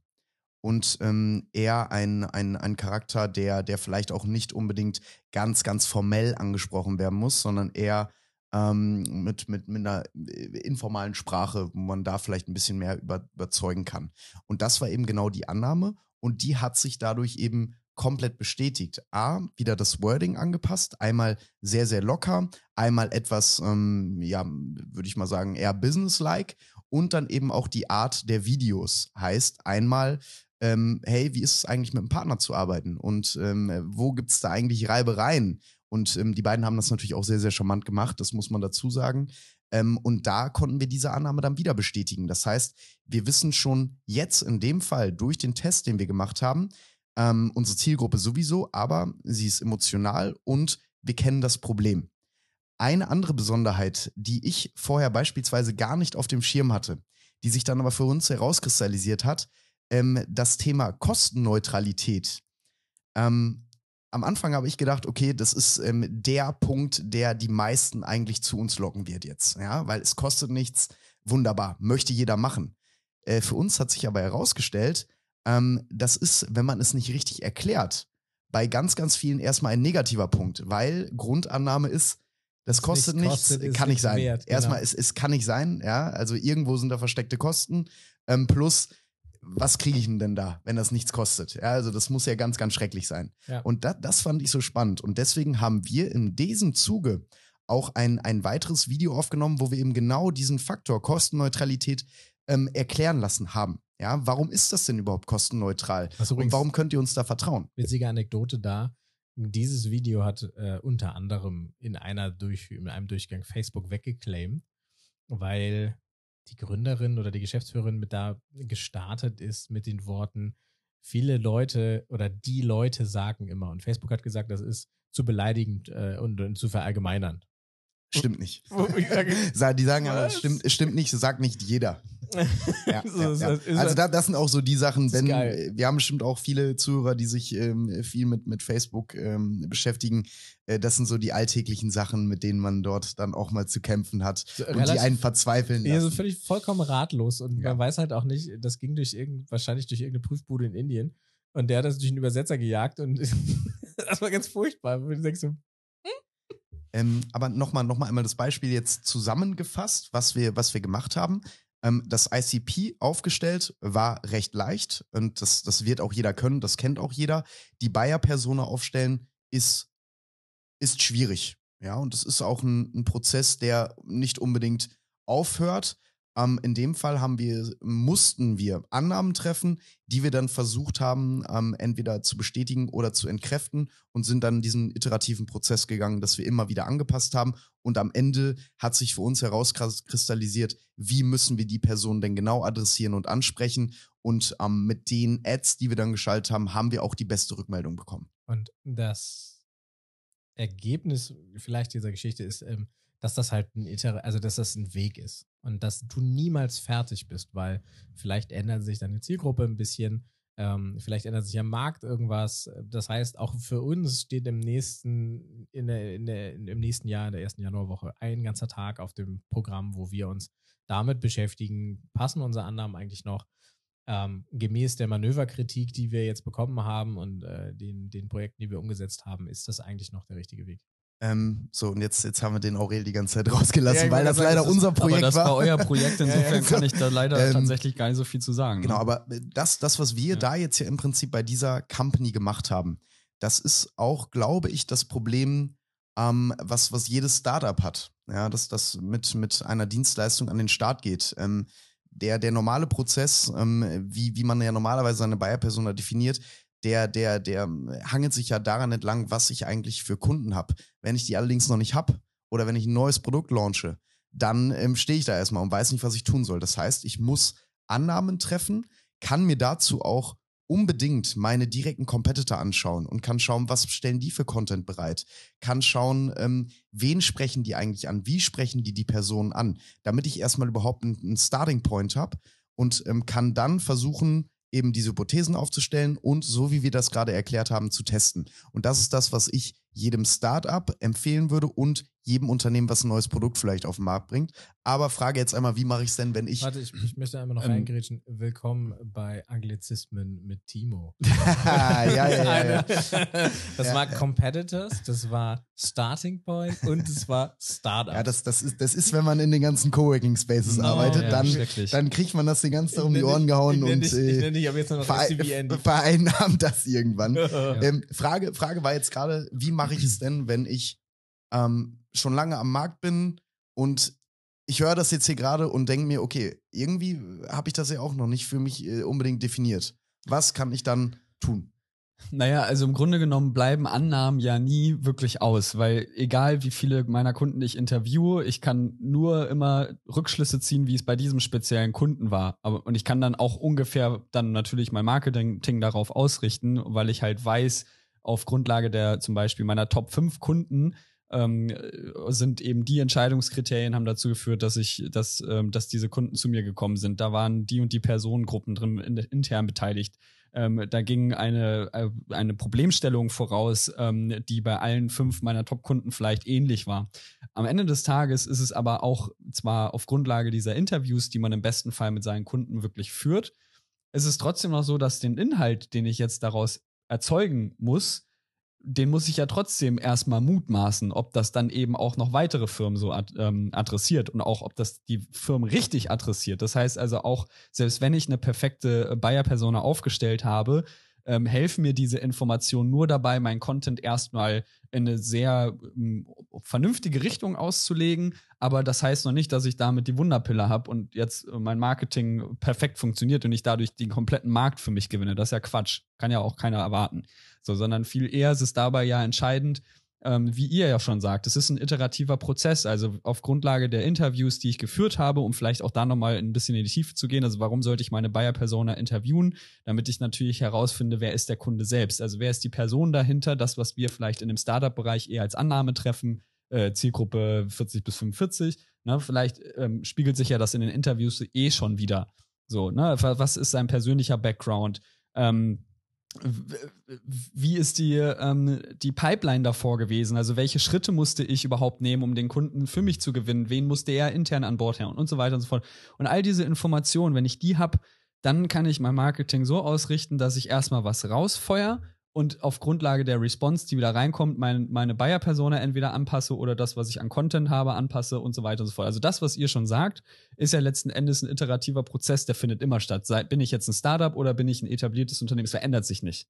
[0.65, 4.99] und ähm, eher ein, ein, ein Charakter, der, der vielleicht auch nicht unbedingt
[5.31, 8.09] ganz, ganz formell angesprochen werden muss, sondern eher
[8.51, 12.99] ähm, mit, mit, mit einer äh, informalen Sprache, wo man da vielleicht ein bisschen mehr
[12.99, 14.09] über, überzeugen kann.
[14.47, 19.03] Und das war eben genau die Annahme und die hat sich dadurch eben komplett bestätigt.
[19.11, 25.15] A, wieder das Wording angepasst, einmal sehr, sehr locker, einmal etwas, ähm, ja, würde ich
[25.15, 26.55] mal sagen, eher businesslike
[26.89, 29.11] und dann eben auch die Art der Videos.
[29.17, 30.19] Heißt einmal
[30.61, 34.31] ähm, hey, wie ist es eigentlich mit einem Partner zu arbeiten und ähm, wo gibt
[34.31, 35.61] es da eigentlich Reibereien?
[35.89, 38.61] Und ähm, die beiden haben das natürlich auch sehr, sehr charmant gemacht, das muss man
[38.61, 39.27] dazu sagen.
[39.71, 42.27] Ähm, und da konnten wir diese Annahme dann wieder bestätigen.
[42.27, 46.41] Das heißt, wir wissen schon jetzt in dem Fall durch den Test, den wir gemacht
[46.41, 46.69] haben,
[47.17, 52.09] ähm, unsere Zielgruppe sowieso, aber sie ist emotional und wir kennen das Problem.
[52.77, 57.01] Eine andere Besonderheit, die ich vorher beispielsweise gar nicht auf dem Schirm hatte,
[57.43, 59.49] die sich dann aber für uns herauskristallisiert hat,
[59.89, 62.41] ähm, das Thema Kostenneutralität.
[63.15, 63.65] Ähm,
[64.11, 68.41] am Anfang habe ich gedacht, okay, das ist ähm, der Punkt, der die meisten eigentlich
[68.41, 70.87] zu uns locken wird jetzt, ja, weil es kostet nichts,
[71.25, 72.75] wunderbar, möchte jeder machen.
[73.23, 75.07] Äh, für uns hat sich aber herausgestellt,
[75.45, 78.07] ähm, das ist, wenn man es nicht richtig erklärt,
[78.51, 82.19] bei ganz, ganz vielen erstmal ein negativer Punkt, weil Grundannahme ist,
[82.65, 84.17] das kostet nichts, kostet, kann nicht sein.
[84.17, 84.55] Wert, genau.
[84.55, 87.89] Erstmal, es, es kann nicht sein, ja, also irgendwo sind da versteckte Kosten,
[88.27, 88.87] ähm, plus
[89.47, 91.55] was kriege ich denn da, wenn das nichts kostet?
[91.55, 93.31] Ja, also das muss ja ganz, ganz schrecklich sein.
[93.47, 93.61] Ja.
[93.61, 95.01] Und das, das fand ich so spannend.
[95.01, 97.25] Und deswegen haben wir in diesem Zuge
[97.67, 102.05] auch ein, ein weiteres Video aufgenommen, wo wir eben genau diesen Faktor Kostenneutralität
[102.47, 103.79] ähm, erklären lassen haben.
[103.99, 106.09] Ja, warum ist das denn überhaupt kostenneutral?
[106.19, 107.69] Und warum könnt ihr uns da vertrauen?
[107.75, 108.93] Witzige Anekdote da.
[109.37, 114.63] Dieses Video hat äh, unter anderem in einer durch, in einem Durchgang Facebook weggeclaimed,
[115.27, 115.97] weil
[116.47, 120.55] die Gründerin oder die Geschäftsführerin mit da gestartet ist mit den Worten,
[121.01, 125.89] viele Leute oder die Leute sagen immer, und Facebook hat gesagt, das ist zu beleidigend
[125.89, 127.41] äh, und, und zu verallgemeinern.
[128.13, 128.63] Stimmt nicht.
[129.77, 132.01] die sagen aber, es stimmt, stimmt nicht, das sagt nicht jeder.
[132.85, 133.77] Ja, ja, ja.
[133.77, 137.15] Also da, das sind auch so die Sachen, denn wir haben bestimmt auch viele Zuhörer,
[137.15, 140.25] die sich ähm, viel mit, mit Facebook ähm, beschäftigen.
[140.65, 143.79] Äh, das sind so die alltäglichen Sachen, mit denen man dort dann auch mal zu
[143.79, 145.93] kämpfen hat so, und die einen verzweifeln lassen.
[145.93, 149.49] Ja, so völlig vollkommen ratlos und man weiß halt auch nicht, das ging durch irgend,
[149.49, 151.15] wahrscheinlich durch irgendeine Prüfbude in Indien
[151.53, 153.17] und der hat das durch einen Übersetzer gejagt und
[153.97, 154.97] das war ganz furchtbar.
[154.97, 155.55] Und du denkst so,
[156.95, 161.17] ähm, aber nochmal noch mal einmal das Beispiel jetzt zusammengefasst, was wir, was wir gemacht
[161.17, 161.41] haben.
[161.83, 166.77] Ähm, das ICP aufgestellt war recht leicht und das, das wird auch jeder können, das
[166.77, 167.43] kennt auch jeder.
[167.81, 169.91] Die Buyer-Persona aufstellen ist,
[170.79, 171.57] ist schwierig.
[171.81, 174.87] Ja, und das ist auch ein, ein Prozess, der nicht unbedingt
[175.25, 175.97] aufhört.
[176.37, 181.43] Ähm, in dem Fall haben wir, mussten wir Annahmen treffen, die wir dann versucht haben,
[181.49, 186.37] ähm, entweder zu bestätigen oder zu entkräften und sind dann diesen iterativen Prozess gegangen, dass
[186.37, 187.53] wir immer wieder angepasst haben.
[187.81, 192.63] Und am Ende hat sich für uns herauskristallisiert, wie müssen wir die Person denn genau
[192.63, 193.93] adressieren und ansprechen.
[194.21, 197.57] Und ähm, mit den Ads, die wir dann geschaltet haben, haben wir auch die beste
[197.57, 198.29] Rückmeldung bekommen.
[198.45, 199.61] Und das
[200.55, 202.87] Ergebnis vielleicht dieser Geschichte ist, ähm,
[203.19, 206.79] dass das halt ein Iter also dass das ein Weg ist und dass du niemals
[206.79, 207.81] fertig bist, weil
[208.13, 210.25] vielleicht ändert sich deine Zielgruppe ein bisschen,
[210.57, 212.69] ähm, vielleicht ändert sich am Markt irgendwas.
[212.85, 217.27] Das heißt, auch für uns steht im nächsten, in der, in der, im nächsten Jahr,
[217.27, 220.51] in der ersten Januarwoche, ein ganzer Tag auf dem Programm, wo wir uns
[220.87, 223.45] damit beschäftigen, passen unsere Annahmen eigentlich noch.
[224.07, 228.69] Ähm, gemäß der Manöverkritik, die wir jetzt bekommen haben und äh, den, den Projekten, die
[228.69, 230.79] wir umgesetzt haben, ist das eigentlich noch der richtige Weg.
[231.21, 234.25] Ähm, so, und jetzt, jetzt haben wir den Aurel die ganze Zeit rausgelassen, ja, weil
[234.25, 235.45] das leider das unser Projekt aber das war.
[235.45, 238.51] war euer Projekt, insofern kann ich da leider ähm, tatsächlich gar nicht so viel zu
[238.51, 238.81] sagen.
[238.81, 238.99] Genau, ne?
[238.99, 240.35] aber das, das, was wir ja.
[240.35, 242.99] da jetzt ja im Prinzip bei dieser Company gemacht haben,
[243.39, 245.75] das ist auch, glaube ich, das Problem,
[246.17, 248.11] ähm, was, was jedes Startup hat.
[248.27, 251.35] Ja, dass das mit, mit einer Dienstleistung an den Start geht.
[251.37, 251.67] Ähm,
[252.09, 256.39] der, der normale Prozess, ähm, wie, wie man ja normalerweise seine Buyer-Persona definiert,
[256.83, 257.67] der, der, der
[258.05, 260.75] hangelt sich ja daran entlang, was ich eigentlich für Kunden habe.
[261.01, 263.97] Wenn ich die allerdings noch nicht habe oder wenn ich ein neues Produkt launche,
[264.31, 266.59] dann ähm, stehe ich da erstmal und weiß nicht, was ich tun soll.
[266.59, 267.55] Das heißt, ich muss
[267.87, 268.85] Annahmen treffen,
[269.19, 270.35] kann mir dazu auch
[270.67, 275.25] unbedingt meine direkten Competitor anschauen und kann schauen, was stellen die für Content bereit,
[275.59, 280.25] kann schauen, ähm, wen sprechen die eigentlich an, wie sprechen die die Personen an, damit
[280.25, 282.37] ich erstmal überhaupt einen, Starting Point habe
[282.75, 287.31] und ähm, kann dann versuchen, eben diese Hypothesen aufzustellen und so wie wir das gerade
[287.31, 288.45] erklärt haben, zu testen.
[288.71, 293.09] Und das ist das, was ich jedem Startup empfehlen würde und jedem Unternehmen, was ein
[293.09, 294.51] neues Produkt vielleicht auf den Markt bringt.
[294.83, 296.63] Aber frage jetzt einmal, wie mache ich es denn, wenn ich.
[296.63, 298.21] Warte, ich, ich möchte einmal noch ähm, reingrätschen.
[298.25, 301.15] Willkommen bei Anglizismen mit Timo.
[301.65, 302.85] ja, ja, ja, ja.
[303.77, 308.13] Das ja, war Competitors, das war Starting Point und das war Startup.
[308.13, 311.23] Ja, das, das, ist, das ist, wenn man in den ganzen Coworking Spaces no, arbeitet,
[311.23, 314.13] ja, dann, dann kriegt man das die ganze Zeit um die Ohren gehauen und ich,
[314.13, 317.37] ich, ich, ich jetzt noch verein, vereinnahmt das irgendwann.
[317.81, 320.99] ähm, Frage, Frage war jetzt gerade, wie mache ich es denn, wenn ich
[321.51, 323.39] ähm, schon lange am Markt bin
[323.75, 324.17] und
[324.67, 327.99] ich höre das jetzt hier gerade und denke mir, okay, irgendwie habe ich das ja
[327.99, 329.95] auch noch nicht für mich äh, unbedingt definiert.
[330.25, 331.71] Was kann ich dann tun?
[332.31, 337.03] Naja, also im Grunde genommen bleiben Annahmen ja nie wirklich aus, weil egal wie viele
[337.03, 341.91] meiner Kunden ich interviewe, ich kann nur immer Rückschlüsse ziehen, wie es bei diesem speziellen
[341.91, 342.57] Kunden war.
[342.61, 347.21] Aber, und ich kann dann auch ungefähr dann natürlich mein Marketing darauf ausrichten, weil ich
[347.21, 347.85] halt weiß,
[348.25, 350.95] auf Grundlage der zum Beispiel meiner Top 5 Kunden,
[351.31, 351.71] ähm,
[352.27, 356.49] sind eben die Entscheidungskriterien haben dazu geführt, dass ich, dass, ähm, dass diese Kunden zu
[356.49, 357.19] mir gekommen sind.
[357.19, 360.15] Da waren die und die Personengruppen drin in, intern beteiligt.
[360.53, 366.11] Ähm, da ging eine, äh, eine Problemstellung voraus, ähm, die bei allen fünf meiner Top-Kunden
[366.11, 367.09] vielleicht ähnlich war.
[367.53, 371.51] Am Ende des Tages ist es aber auch zwar auf Grundlage dieser Interviews, die man
[371.51, 373.51] im besten Fall mit seinen Kunden wirklich führt,
[374.13, 378.27] ist es trotzdem noch so, dass den Inhalt, den ich jetzt daraus erzeugen muss,
[378.87, 382.97] den muss ich ja trotzdem erstmal mutmaßen, ob das dann eben auch noch weitere Firmen
[382.97, 386.61] so ad, ähm, adressiert und auch, ob das die Firmen richtig adressiert.
[386.61, 390.85] Das heißt also auch, selbst wenn ich eine perfekte Buyer-Persona aufgestellt habe,
[391.25, 396.27] ähm, helfen mir diese Informationen nur dabei, meinen Content erstmal in eine sehr ähm,
[396.61, 398.35] vernünftige Richtung auszulegen.
[398.59, 402.57] Aber das heißt noch nicht, dass ich damit die Wunderpille habe und jetzt mein Marketing
[402.59, 405.35] perfekt funktioniert und ich dadurch den kompletten Markt für mich gewinne.
[405.35, 406.01] Das ist ja Quatsch.
[406.17, 407.23] Kann ja auch keiner erwarten.
[407.61, 409.81] So, sondern viel eher ist es dabei ja entscheidend,
[410.25, 412.85] ähm, wie ihr ja schon sagt, es ist ein iterativer Prozess.
[412.85, 416.51] Also auf Grundlage der Interviews, die ich geführt habe, um vielleicht auch da nochmal ein
[416.51, 417.43] bisschen in die Tiefe zu gehen.
[417.43, 419.55] Also warum sollte ich meine Buyer-Persona interviewen?
[419.85, 422.21] Damit ich natürlich herausfinde, wer ist der Kunde selbst?
[422.21, 423.55] Also wer ist die Person dahinter?
[423.55, 428.15] Das, was wir vielleicht in dem Startup-Bereich eher als Annahme treffen, äh, Zielgruppe 40 bis
[428.17, 428.77] 45.
[429.03, 429.19] Ne?
[429.19, 432.33] Vielleicht ähm, spiegelt sich ja das in den Interviews eh schon wieder.
[432.67, 433.15] So, ne?
[433.19, 435.01] Was ist sein persönlicher Background?
[435.35, 435.85] Ähm,
[437.53, 440.37] wie ist die, ähm, die Pipeline davor gewesen?
[440.37, 443.69] Also welche Schritte musste ich überhaupt nehmen, um den Kunden für mich zu gewinnen?
[443.69, 445.85] Wen musste er intern an Bord haben und so weiter und so fort.
[446.17, 447.99] Und all diese Informationen, wenn ich die habe,
[448.41, 452.01] dann kann ich mein Marketing so ausrichten, dass ich erstmal was rausfeuer
[452.35, 456.97] und auf Grundlage der Response, die wieder reinkommt, mein, meine Buyer-Persona entweder anpasse oder das,
[456.97, 459.05] was ich an Content habe, anpasse und so weiter und so fort.
[459.05, 460.21] Also das, was ihr schon sagt,
[460.57, 463.25] ist ja letzten Endes ein iterativer Prozess, der findet immer statt.
[463.25, 465.63] Sei, bin ich jetzt ein Startup oder bin ich ein etabliertes Unternehmen?
[465.63, 466.49] Es verändert sich nicht.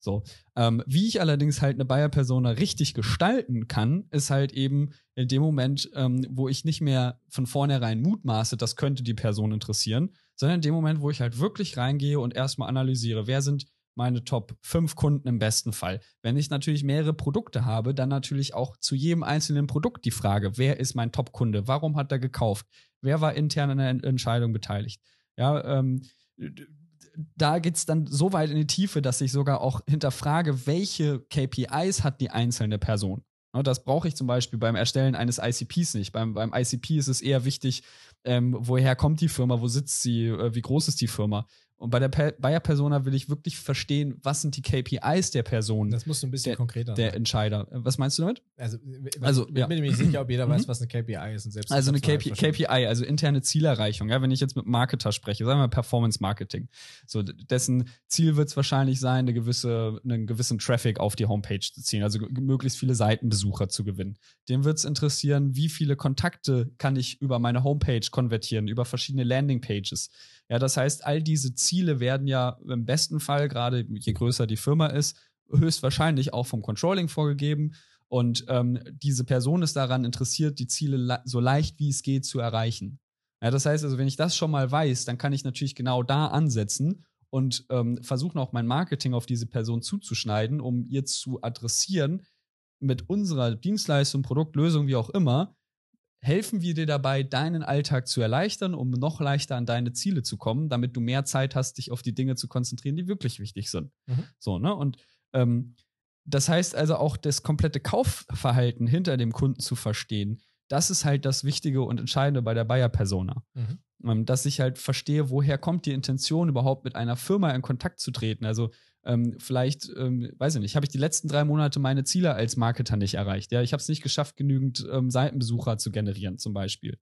[0.00, 0.24] So.
[0.56, 5.42] Ähm, wie ich allerdings halt eine Buyer-Persona richtig gestalten kann, ist halt eben in dem
[5.42, 10.56] Moment, ähm, wo ich nicht mehr von vornherein mutmaße, das könnte die Person interessieren, sondern
[10.56, 14.56] in dem Moment, wo ich halt wirklich reingehe und erstmal analysiere, wer sind meine Top
[14.62, 16.00] 5 Kunden im besten Fall.
[16.22, 20.58] Wenn ich natürlich mehrere Produkte habe, dann natürlich auch zu jedem einzelnen Produkt die Frage,
[20.58, 21.68] wer ist mein Top-Kunde?
[21.68, 22.66] Warum hat er gekauft?
[23.00, 25.00] Wer war intern an der Entscheidung beteiligt?
[25.36, 26.02] Ja, ähm,
[27.36, 31.20] da geht es dann so weit in die Tiefe, dass ich sogar auch hinterfrage, welche
[31.20, 33.24] KPIs hat die einzelne Person.
[33.62, 36.10] Das brauche ich zum Beispiel beim Erstellen eines ICPs nicht.
[36.10, 37.84] Beim, beim ICP ist es eher wichtig,
[38.24, 41.46] ähm, woher kommt die Firma, wo sitzt sie, äh, wie groß ist die Firma.
[41.76, 45.90] Und bei der Buyer-Persona will ich wirklich verstehen, was sind die KPIs der Person.
[45.90, 47.66] Das muss ein bisschen der, konkreter Der Entscheider.
[47.70, 48.42] Was meinst du damit?
[48.56, 48.78] Also,
[49.20, 49.66] also ich ja.
[49.66, 50.68] bin mir nicht sicher, ob jeder weiß, mhm.
[50.68, 51.46] was eine KPI ist.
[51.46, 54.08] Und selbst also eine KPI, KPI, also interne Zielerreichung.
[54.08, 56.68] Ja, wenn ich jetzt mit Marketer spreche, sagen wir Performance Marketing.
[57.06, 61.60] So, dessen Ziel wird es wahrscheinlich sein, eine gewisse, einen gewissen Traffic auf die Homepage
[61.60, 64.16] zu ziehen, also möglichst viele Seitenbesucher zu gewinnen.
[64.48, 69.24] Dem wird es interessieren, wie viele Kontakte kann ich über meine Homepage konvertieren, über verschiedene
[69.24, 70.10] Landingpages.
[70.48, 74.56] Ja, das heißt, all diese Ziele werden ja im besten Fall, gerade je größer die
[74.56, 75.16] Firma ist,
[75.50, 77.74] höchstwahrscheinlich auch vom Controlling vorgegeben.
[78.08, 82.24] Und ähm, diese Person ist daran interessiert, die Ziele le so leicht wie es geht
[82.24, 83.00] zu erreichen.
[83.42, 86.02] Ja, das heißt also, wenn ich das schon mal weiß, dann kann ich natürlich genau
[86.02, 91.42] da ansetzen und ähm, versuchen auch mein Marketing auf diese Person zuzuschneiden, um ihr zu
[91.42, 92.22] adressieren
[92.80, 95.56] mit unserer Dienstleistung, Produkt, Lösung, wie auch immer,
[96.24, 100.38] helfen wir dir dabei, deinen Alltag zu erleichtern, um noch leichter an deine Ziele zu
[100.38, 103.70] kommen, damit du mehr Zeit hast, dich auf die Dinge zu konzentrieren, die wirklich wichtig
[103.70, 103.92] sind.
[104.06, 104.24] Mhm.
[104.38, 104.74] So, ne?
[104.74, 104.96] Und
[105.34, 105.76] ähm,
[106.24, 110.40] das heißt also auch das komplette Kaufverhalten hinter dem Kunden zu verstehen.
[110.68, 113.42] Das ist halt das Wichtige und Entscheidende bei der Buyer-Persona.
[113.52, 113.78] Mhm.
[114.02, 118.00] Ähm, dass ich halt verstehe, woher kommt die Intention, überhaupt mit einer Firma in Kontakt
[118.00, 118.46] zu treten.
[118.46, 118.70] Also
[119.04, 122.56] ähm, vielleicht, ähm, weiß ich nicht, habe ich die letzten drei Monate meine Ziele als
[122.56, 123.52] Marketer nicht erreicht.
[123.52, 126.98] Ja, ich habe es nicht geschafft, genügend ähm, Seitenbesucher zu generieren, zum Beispiel.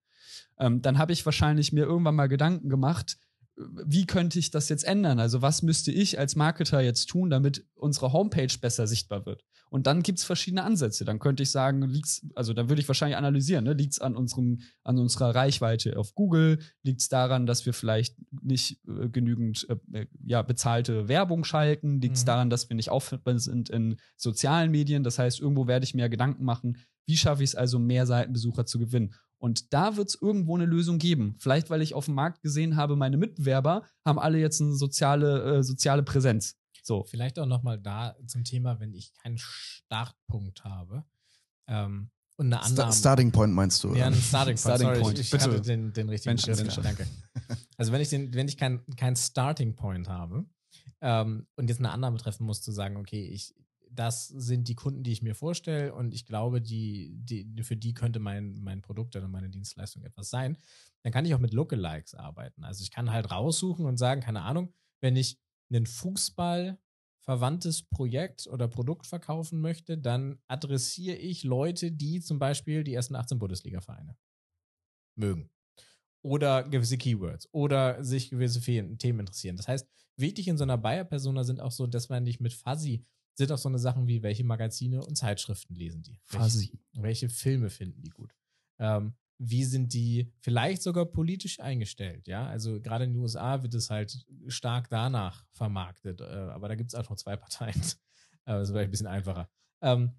[0.58, 3.18] Ähm, dann habe ich wahrscheinlich mir irgendwann mal Gedanken gemacht,
[3.56, 5.20] wie könnte ich das jetzt ändern?
[5.20, 9.44] Also was müsste ich als Marketer jetzt tun, damit unsere Homepage besser sichtbar wird?
[9.72, 11.06] Und dann gibt es verschiedene Ansätze.
[11.06, 13.72] Dann könnte ich sagen, liegt's, also dann würde ich wahrscheinlich analysieren, ne?
[13.72, 18.14] liegt es an unserem, an unserer Reichweite auf Google, liegt es daran, dass wir vielleicht
[18.42, 22.26] nicht äh, genügend äh, äh ja, bezahlte Werbung schalten, liegt es mhm.
[22.26, 25.04] daran, dass wir nicht auffindbar sind in sozialen Medien.
[25.04, 28.66] Das heißt, irgendwo werde ich mir Gedanken machen, wie schaffe ich es also, mehr Seitenbesucher
[28.66, 29.14] zu gewinnen?
[29.38, 31.34] Und da wird es irgendwo eine Lösung geben.
[31.38, 35.60] Vielleicht, weil ich auf dem Markt gesehen habe, meine Mitbewerber haben alle jetzt eine soziale,
[35.60, 36.58] äh, soziale Präsenz.
[36.82, 37.04] So.
[37.04, 41.04] Vielleicht auch nochmal da zum Thema, wenn ich keinen Startpunkt habe.
[41.68, 42.92] Ähm, und eine Annahme.
[42.92, 43.94] Starting Point meinst du?
[43.94, 44.60] Ja, ein Starting Point.
[44.60, 45.18] Starting Sorry, Point.
[45.18, 45.44] Ich, ich Bitte.
[45.44, 46.74] hatte den, den richtigen Begriff.
[46.82, 47.06] Danke.
[47.76, 50.44] Also wenn ich, den, wenn ich keinen kein Starting Point habe
[51.00, 53.54] ähm, und jetzt eine Annahme treffen muss, zu sagen, okay, ich,
[53.90, 57.92] das sind die Kunden, die ich mir vorstelle und ich glaube, die, die, für die
[57.94, 60.56] könnte mein, mein Produkt oder meine Dienstleistung etwas sein,
[61.02, 62.64] dann kann ich auch mit Lookalikes arbeiten.
[62.64, 65.38] Also ich kann halt raussuchen und sagen, keine Ahnung, wenn ich
[65.74, 66.78] einen Fußball
[67.20, 73.14] verwandtes Projekt oder Produkt verkaufen möchte, dann adressiere ich Leute, die zum Beispiel die ersten
[73.14, 74.16] 18 Bundesliga-Vereine
[75.14, 75.50] mögen.
[76.22, 79.56] Oder gewisse Keywords oder sich gewisse Themen interessieren.
[79.56, 83.04] Das heißt, wichtig in so einer Buyer-Persona sind auch so, dass man nicht mit Fuzzy
[83.34, 86.20] sind auch so eine Sachen wie, welche Magazine und Zeitschriften lesen die?
[86.28, 88.34] Welche, welche Filme finden die gut?
[88.78, 92.28] Ähm, wie sind die vielleicht sogar politisch eingestellt?
[92.28, 96.76] Ja, also gerade in den USA wird es halt stark danach vermarktet, äh, aber da
[96.76, 97.74] gibt es noch zwei Parteien.
[98.44, 99.48] das wäre ein bisschen einfacher.
[99.80, 100.12] Ähm,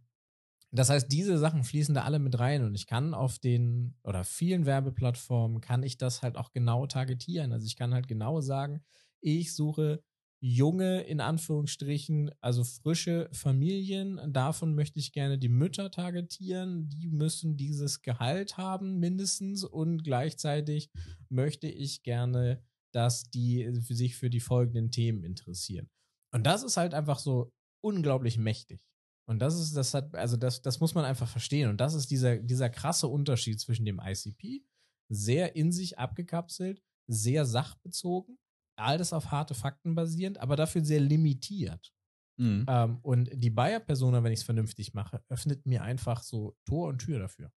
[0.72, 4.24] das heißt, diese Sachen fließen da alle mit rein und ich kann auf den oder
[4.24, 7.54] vielen Werbeplattformen kann ich das halt auch genau targetieren.
[7.54, 8.84] Also ich kann halt genau sagen,
[9.22, 10.04] ich suche
[10.44, 14.20] junge, in Anführungsstrichen, also frische Familien.
[14.34, 16.90] Davon möchte ich gerne die Mütter targetieren.
[16.90, 19.64] Die müssen dieses Gehalt haben, mindestens.
[19.64, 20.90] Und gleichzeitig
[21.30, 22.62] möchte ich gerne,
[22.94, 25.90] dass die sich für die folgenden Themen interessieren.
[26.34, 28.82] Und das ist halt einfach so unglaublich mächtig.
[29.26, 31.70] Und das ist, das hat, also das, das muss man einfach verstehen.
[31.70, 34.66] Und das ist dieser, dieser krasse Unterschied zwischen dem ICP,
[35.10, 38.38] sehr in sich abgekapselt, sehr sachbezogen
[38.76, 41.94] alles auf harte Fakten basierend, aber dafür sehr limitiert.
[42.38, 42.66] Mhm.
[42.68, 47.00] Ähm, und die Buyer-Persona, wenn ich es vernünftig mache, öffnet mir einfach so Tor und
[47.00, 47.52] Tür dafür.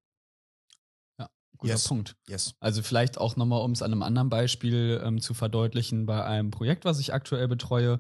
[1.18, 1.88] Ja, guter yes.
[1.88, 2.18] Punkt.
[2.28, 2.56] Yes.
[2.60, 6.52] Also vielleicht auch nochmal, um es an einem anderen Beispiel ähm, zu verdeutlichen, bei einem
[6.52, 8.00] Projekt, was ich aktuell betreue,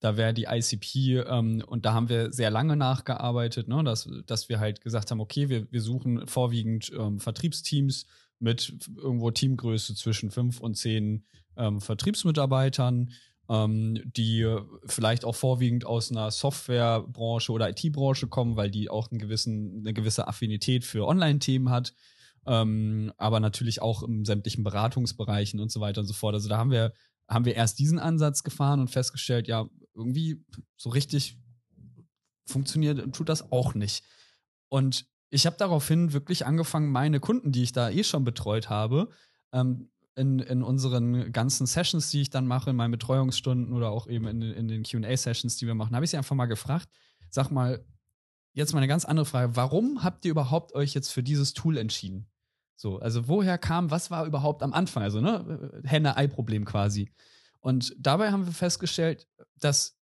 [0.00, 4.48] da wäre die ICP, ähm, und da haben wir sehr lange nachgearbeitet, ne, dass, dass
[4.48, 8.06] wir halt gesagt haben, okay, wir, wir suchen vorwiegend ähm, Vertriebsteams
[8.42, 11.24] mit irgendwo Teamgröße zwischen fünf und zehn
[11.56, 13.10] ähm, Vertriebsmitarbeitern
[13.48, 14.46] ähm, die
[14.86, 19.92] vielleicht auch vorwiegend aus einer Softwarebranche oder IT-Branche kommen, weil die auch einen gewissen, eine
[19.92, 21.94] gewisse Affinität für Online-Themen hat.
[22.46, 26.34] Ähm, aber natürlich auch in sämtlichen Beratungsbereichen und so weiter und so fort.
[26.34, 26.92] Also da haben wir,
[27.28, 30.42] haben wir erst diesen Ansatz gefahren und festgestellt, ja, irgendwie
[30.76, 31.38] so richtig
[32.46, 34.04] funktioniert, tut das auch nicht.
[34.68, 39.08] Und ich habe daraufhin wirklich angefangen, meine Kunden, die ich da eh schon betreut habe,
[39.52, 44.06] ähm, in, in unseren ganzen Sessions, die ich dann mache, in meinen Betreuungsstunden oder auch
[44.08, 46.86] eben in, in den QA-Sessions, die wir machen, habe ich sie einfach mal gefragt,
[47.30, 47.82] sag mal,
[48.52, 51.78] jetzt mal eine ganz andere Frage, warum habt ihr überhaupt euch jetzt für dieses Tool
[51.78, 52.28] entschieden?
[52.76, 55.02] So, also woher kam, was war überhaupt am Anfang?
[55.02, 57.10] Also, ne, Henne-Ei-Problem quasi.
[57.60, 59.26] Und dabei haben wir festgestellt,
[59.60, 59.96] dass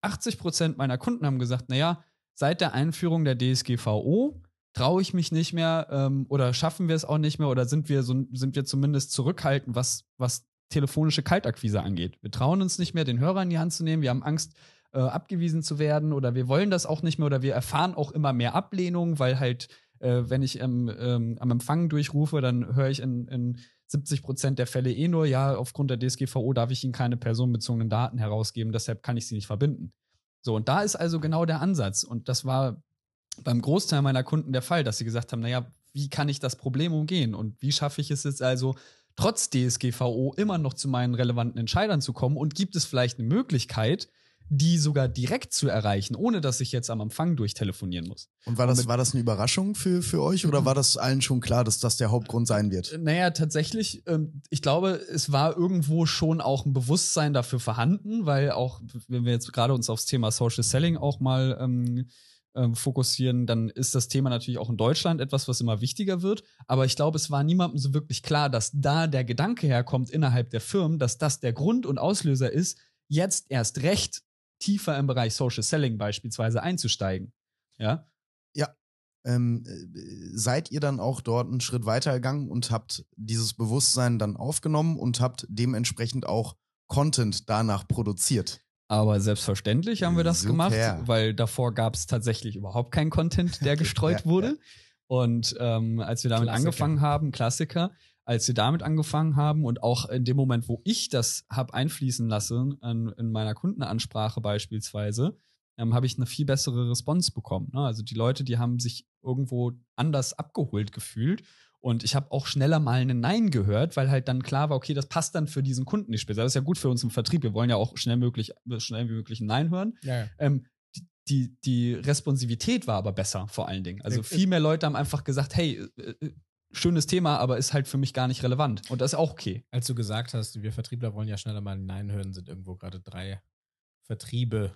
[0.00, 2.02] 80 Prozent meiner Kunden haben gesagt, naja,
[2.34, 4.42] seit der Einführung der DSGVO
[4.74, 7.88] traue ich mich nicht mehr ähm, oder schaffen wir es auch nicht mehr oder sind
[7.88, 12.18] wir so sind wir zumindest zurückhaltend, was, was telefonische Kaltakquise angeht.
[12.20, 14.02] Wir trauen uns nicht mehr, den Hörer in die Hand zu nehmen.
[14.02, 14.54] Wir haben Angst,
[14.92, 18.12] äh, abgewiesen zu werden oder wir wollen das auch nicht mehr oder wir erfahren auch
[18.12, 19.68] immer mehr Ablehnung, weil halt,
[20.00, 24.58] äh, wenn ich ähm, ähm, am Empfang durchrufe, dann höre ich in, in 70 Prozent
[24.58, 28.72] der Fälle eh nur, ja, aufgrund der DSGVO darf ich Ihnen keine personenbezogenen Daten herausgeben,
[28.72, 29.92] deshalb kann ich sie nicht verbinden.
[30.40, 32.02] So, und da ist also genau der Ansatz.
[32.02, 32.82] Und das war
[33.42, 36.56] beim Großteil meiner Kunden der Fall, dass sie gesagt haben, naja, wie kann ich das
[36.56, 38.74] Problem umgehen und wie schaffe ich es jetzt also,
[39.16, 43.28] trotz DSGVO immer noch zu meinen relevanten Entscheidern zu kommen und gibt es vielleicht eine
[43.28, 44.08] Möglichkeit,
[44.50, 48.28] die sogar direkt zu erreichen, ohne dass ich jetzt am Empfang durchtelefonieren muss.
[48.44, 51.22] Und war das, und war das eine Überraschung für, für euch oder war das allen
[51.22, 52.98] schon klar, dass das der Hauptgrund sein wird?
[53.00, 58.50] Naja, tatsächlich, ähm, ich glaube, es war irgendwo schon auch ein Bewusstsein dafür vorhanden, weil
[58.50, 62.06] auch, wenn wir jetzt gerade uns aufs Thema Social Selling auch mal ähm,
[62.54, 66.42] ähm, fokussieren, dann ist das Thema natürlich auch in Deutschland etwas, was immer wichtiger wird.
[66.66, 70.50] Aber ich glaube, es war niemandem so wirklich klar, dass da der Gedanke herkommt innerhalb
[70.50, 72.78] der Firmen, dass das der Grund und Auslöser ist,
[73.08, 74.22] jetzt erst recht
[74.60, 77.32] tiefer im Bereich Social Selling beispielsweise einzusteigen.
[77.78, 78.06] Ja.
[78.54, 78.74] Ja.
[79.26, 84.18] Ähm, äh, seid ihr dann auch dort einen Schritt weiter gegangen und habt dieses Bewusstsein
[84.18, 88.63] dann aufgenommen und habt dementsprechend auch Content danach produziert?
[88.88, 90.52] Aber selbstverständlich haben wir das Super.
[90.52, 94.46] gemacht, weil davor gab es tatsächlich überhaupt keinen Content, der gestreut ja, wurde.
[94.48, 94.54] Ja.
[95.06, 96.68] Und ähm, als wir damit Klassiker.
[96.68, 97.92] angefangen haben, Klassiker,
[98.24, 102.28] als wir damit angefangen haben und auch in dem Moment, wo ich das habe einfließen
[102.28, 105.36] lassen, in, in meiner Kundenansprache beispielsweise,
[105.76, 107.70] ähm, habe ich eine viel bessere Response bekommen.
[107.72, 107.80] Ne?
[107.80, 111.42] Also die Leute, die haben sich irgendwo anders abgeholt gefühlt
[111.84, 114.94] und ich habe auch schneller mal ein Nein gehört, weil halt dann klar war, okay,
[114.94, 116.42] das passt dann für diesen Kunden nicht speziell.
[116.42, 117.42] Das ist ja gut für uns im Vertrieb.
[117.42, 119.98] Wir wollen ja auch schnell, möglich, schnell wie möglich ein Nein hören.
[120.02, 120.28] Ja, ja.
[120.38, 120.64] Ähm,
[121.28, 124.00] die, die Responsivität war aber besser, vor allen Dingen.
[124.00, 126.32] Also viel mehr Leute haben einfach gesagt, hey, äh, äh,
[126.72, 128.90] schönes Thema, aber ist halt für mich gar nicht relevant.
[128.90, 129.66] Und das ist auch okay.
[129.70, 132.76] Als du gesagt hast, wir Vertriebler wollen ja schneller mal ein Nein hören, sind irgendwo
[132.76, 133.42] gerade drei
[134.06, 134.74] Vertriebe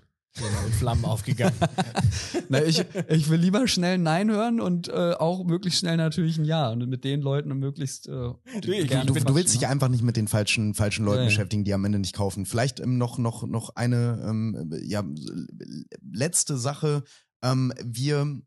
[0.67, 1.55] in Flammen aufgegangen.
[2.49, 6.45] Na, ich, ich will lieber schnell Nein hören und äh, auch möglichst schnell natürlich ein
[6.45, 8.09] Ja und mit den Leuten möglichst.
[8.09, 9.69] Äh, du, du, du, willst dich ne?
[9.69, 12.47] einfach nicht mit den falschen falschen Leuten ja, beschäftigen, die am Ende nicht kaufen.
[12.47, 15.05] Vielleicht ähm, noch noch noch eine ähm, ja
[16.13, 17.03] letzte Sache.
[17.43, 18.41] Ähm, wir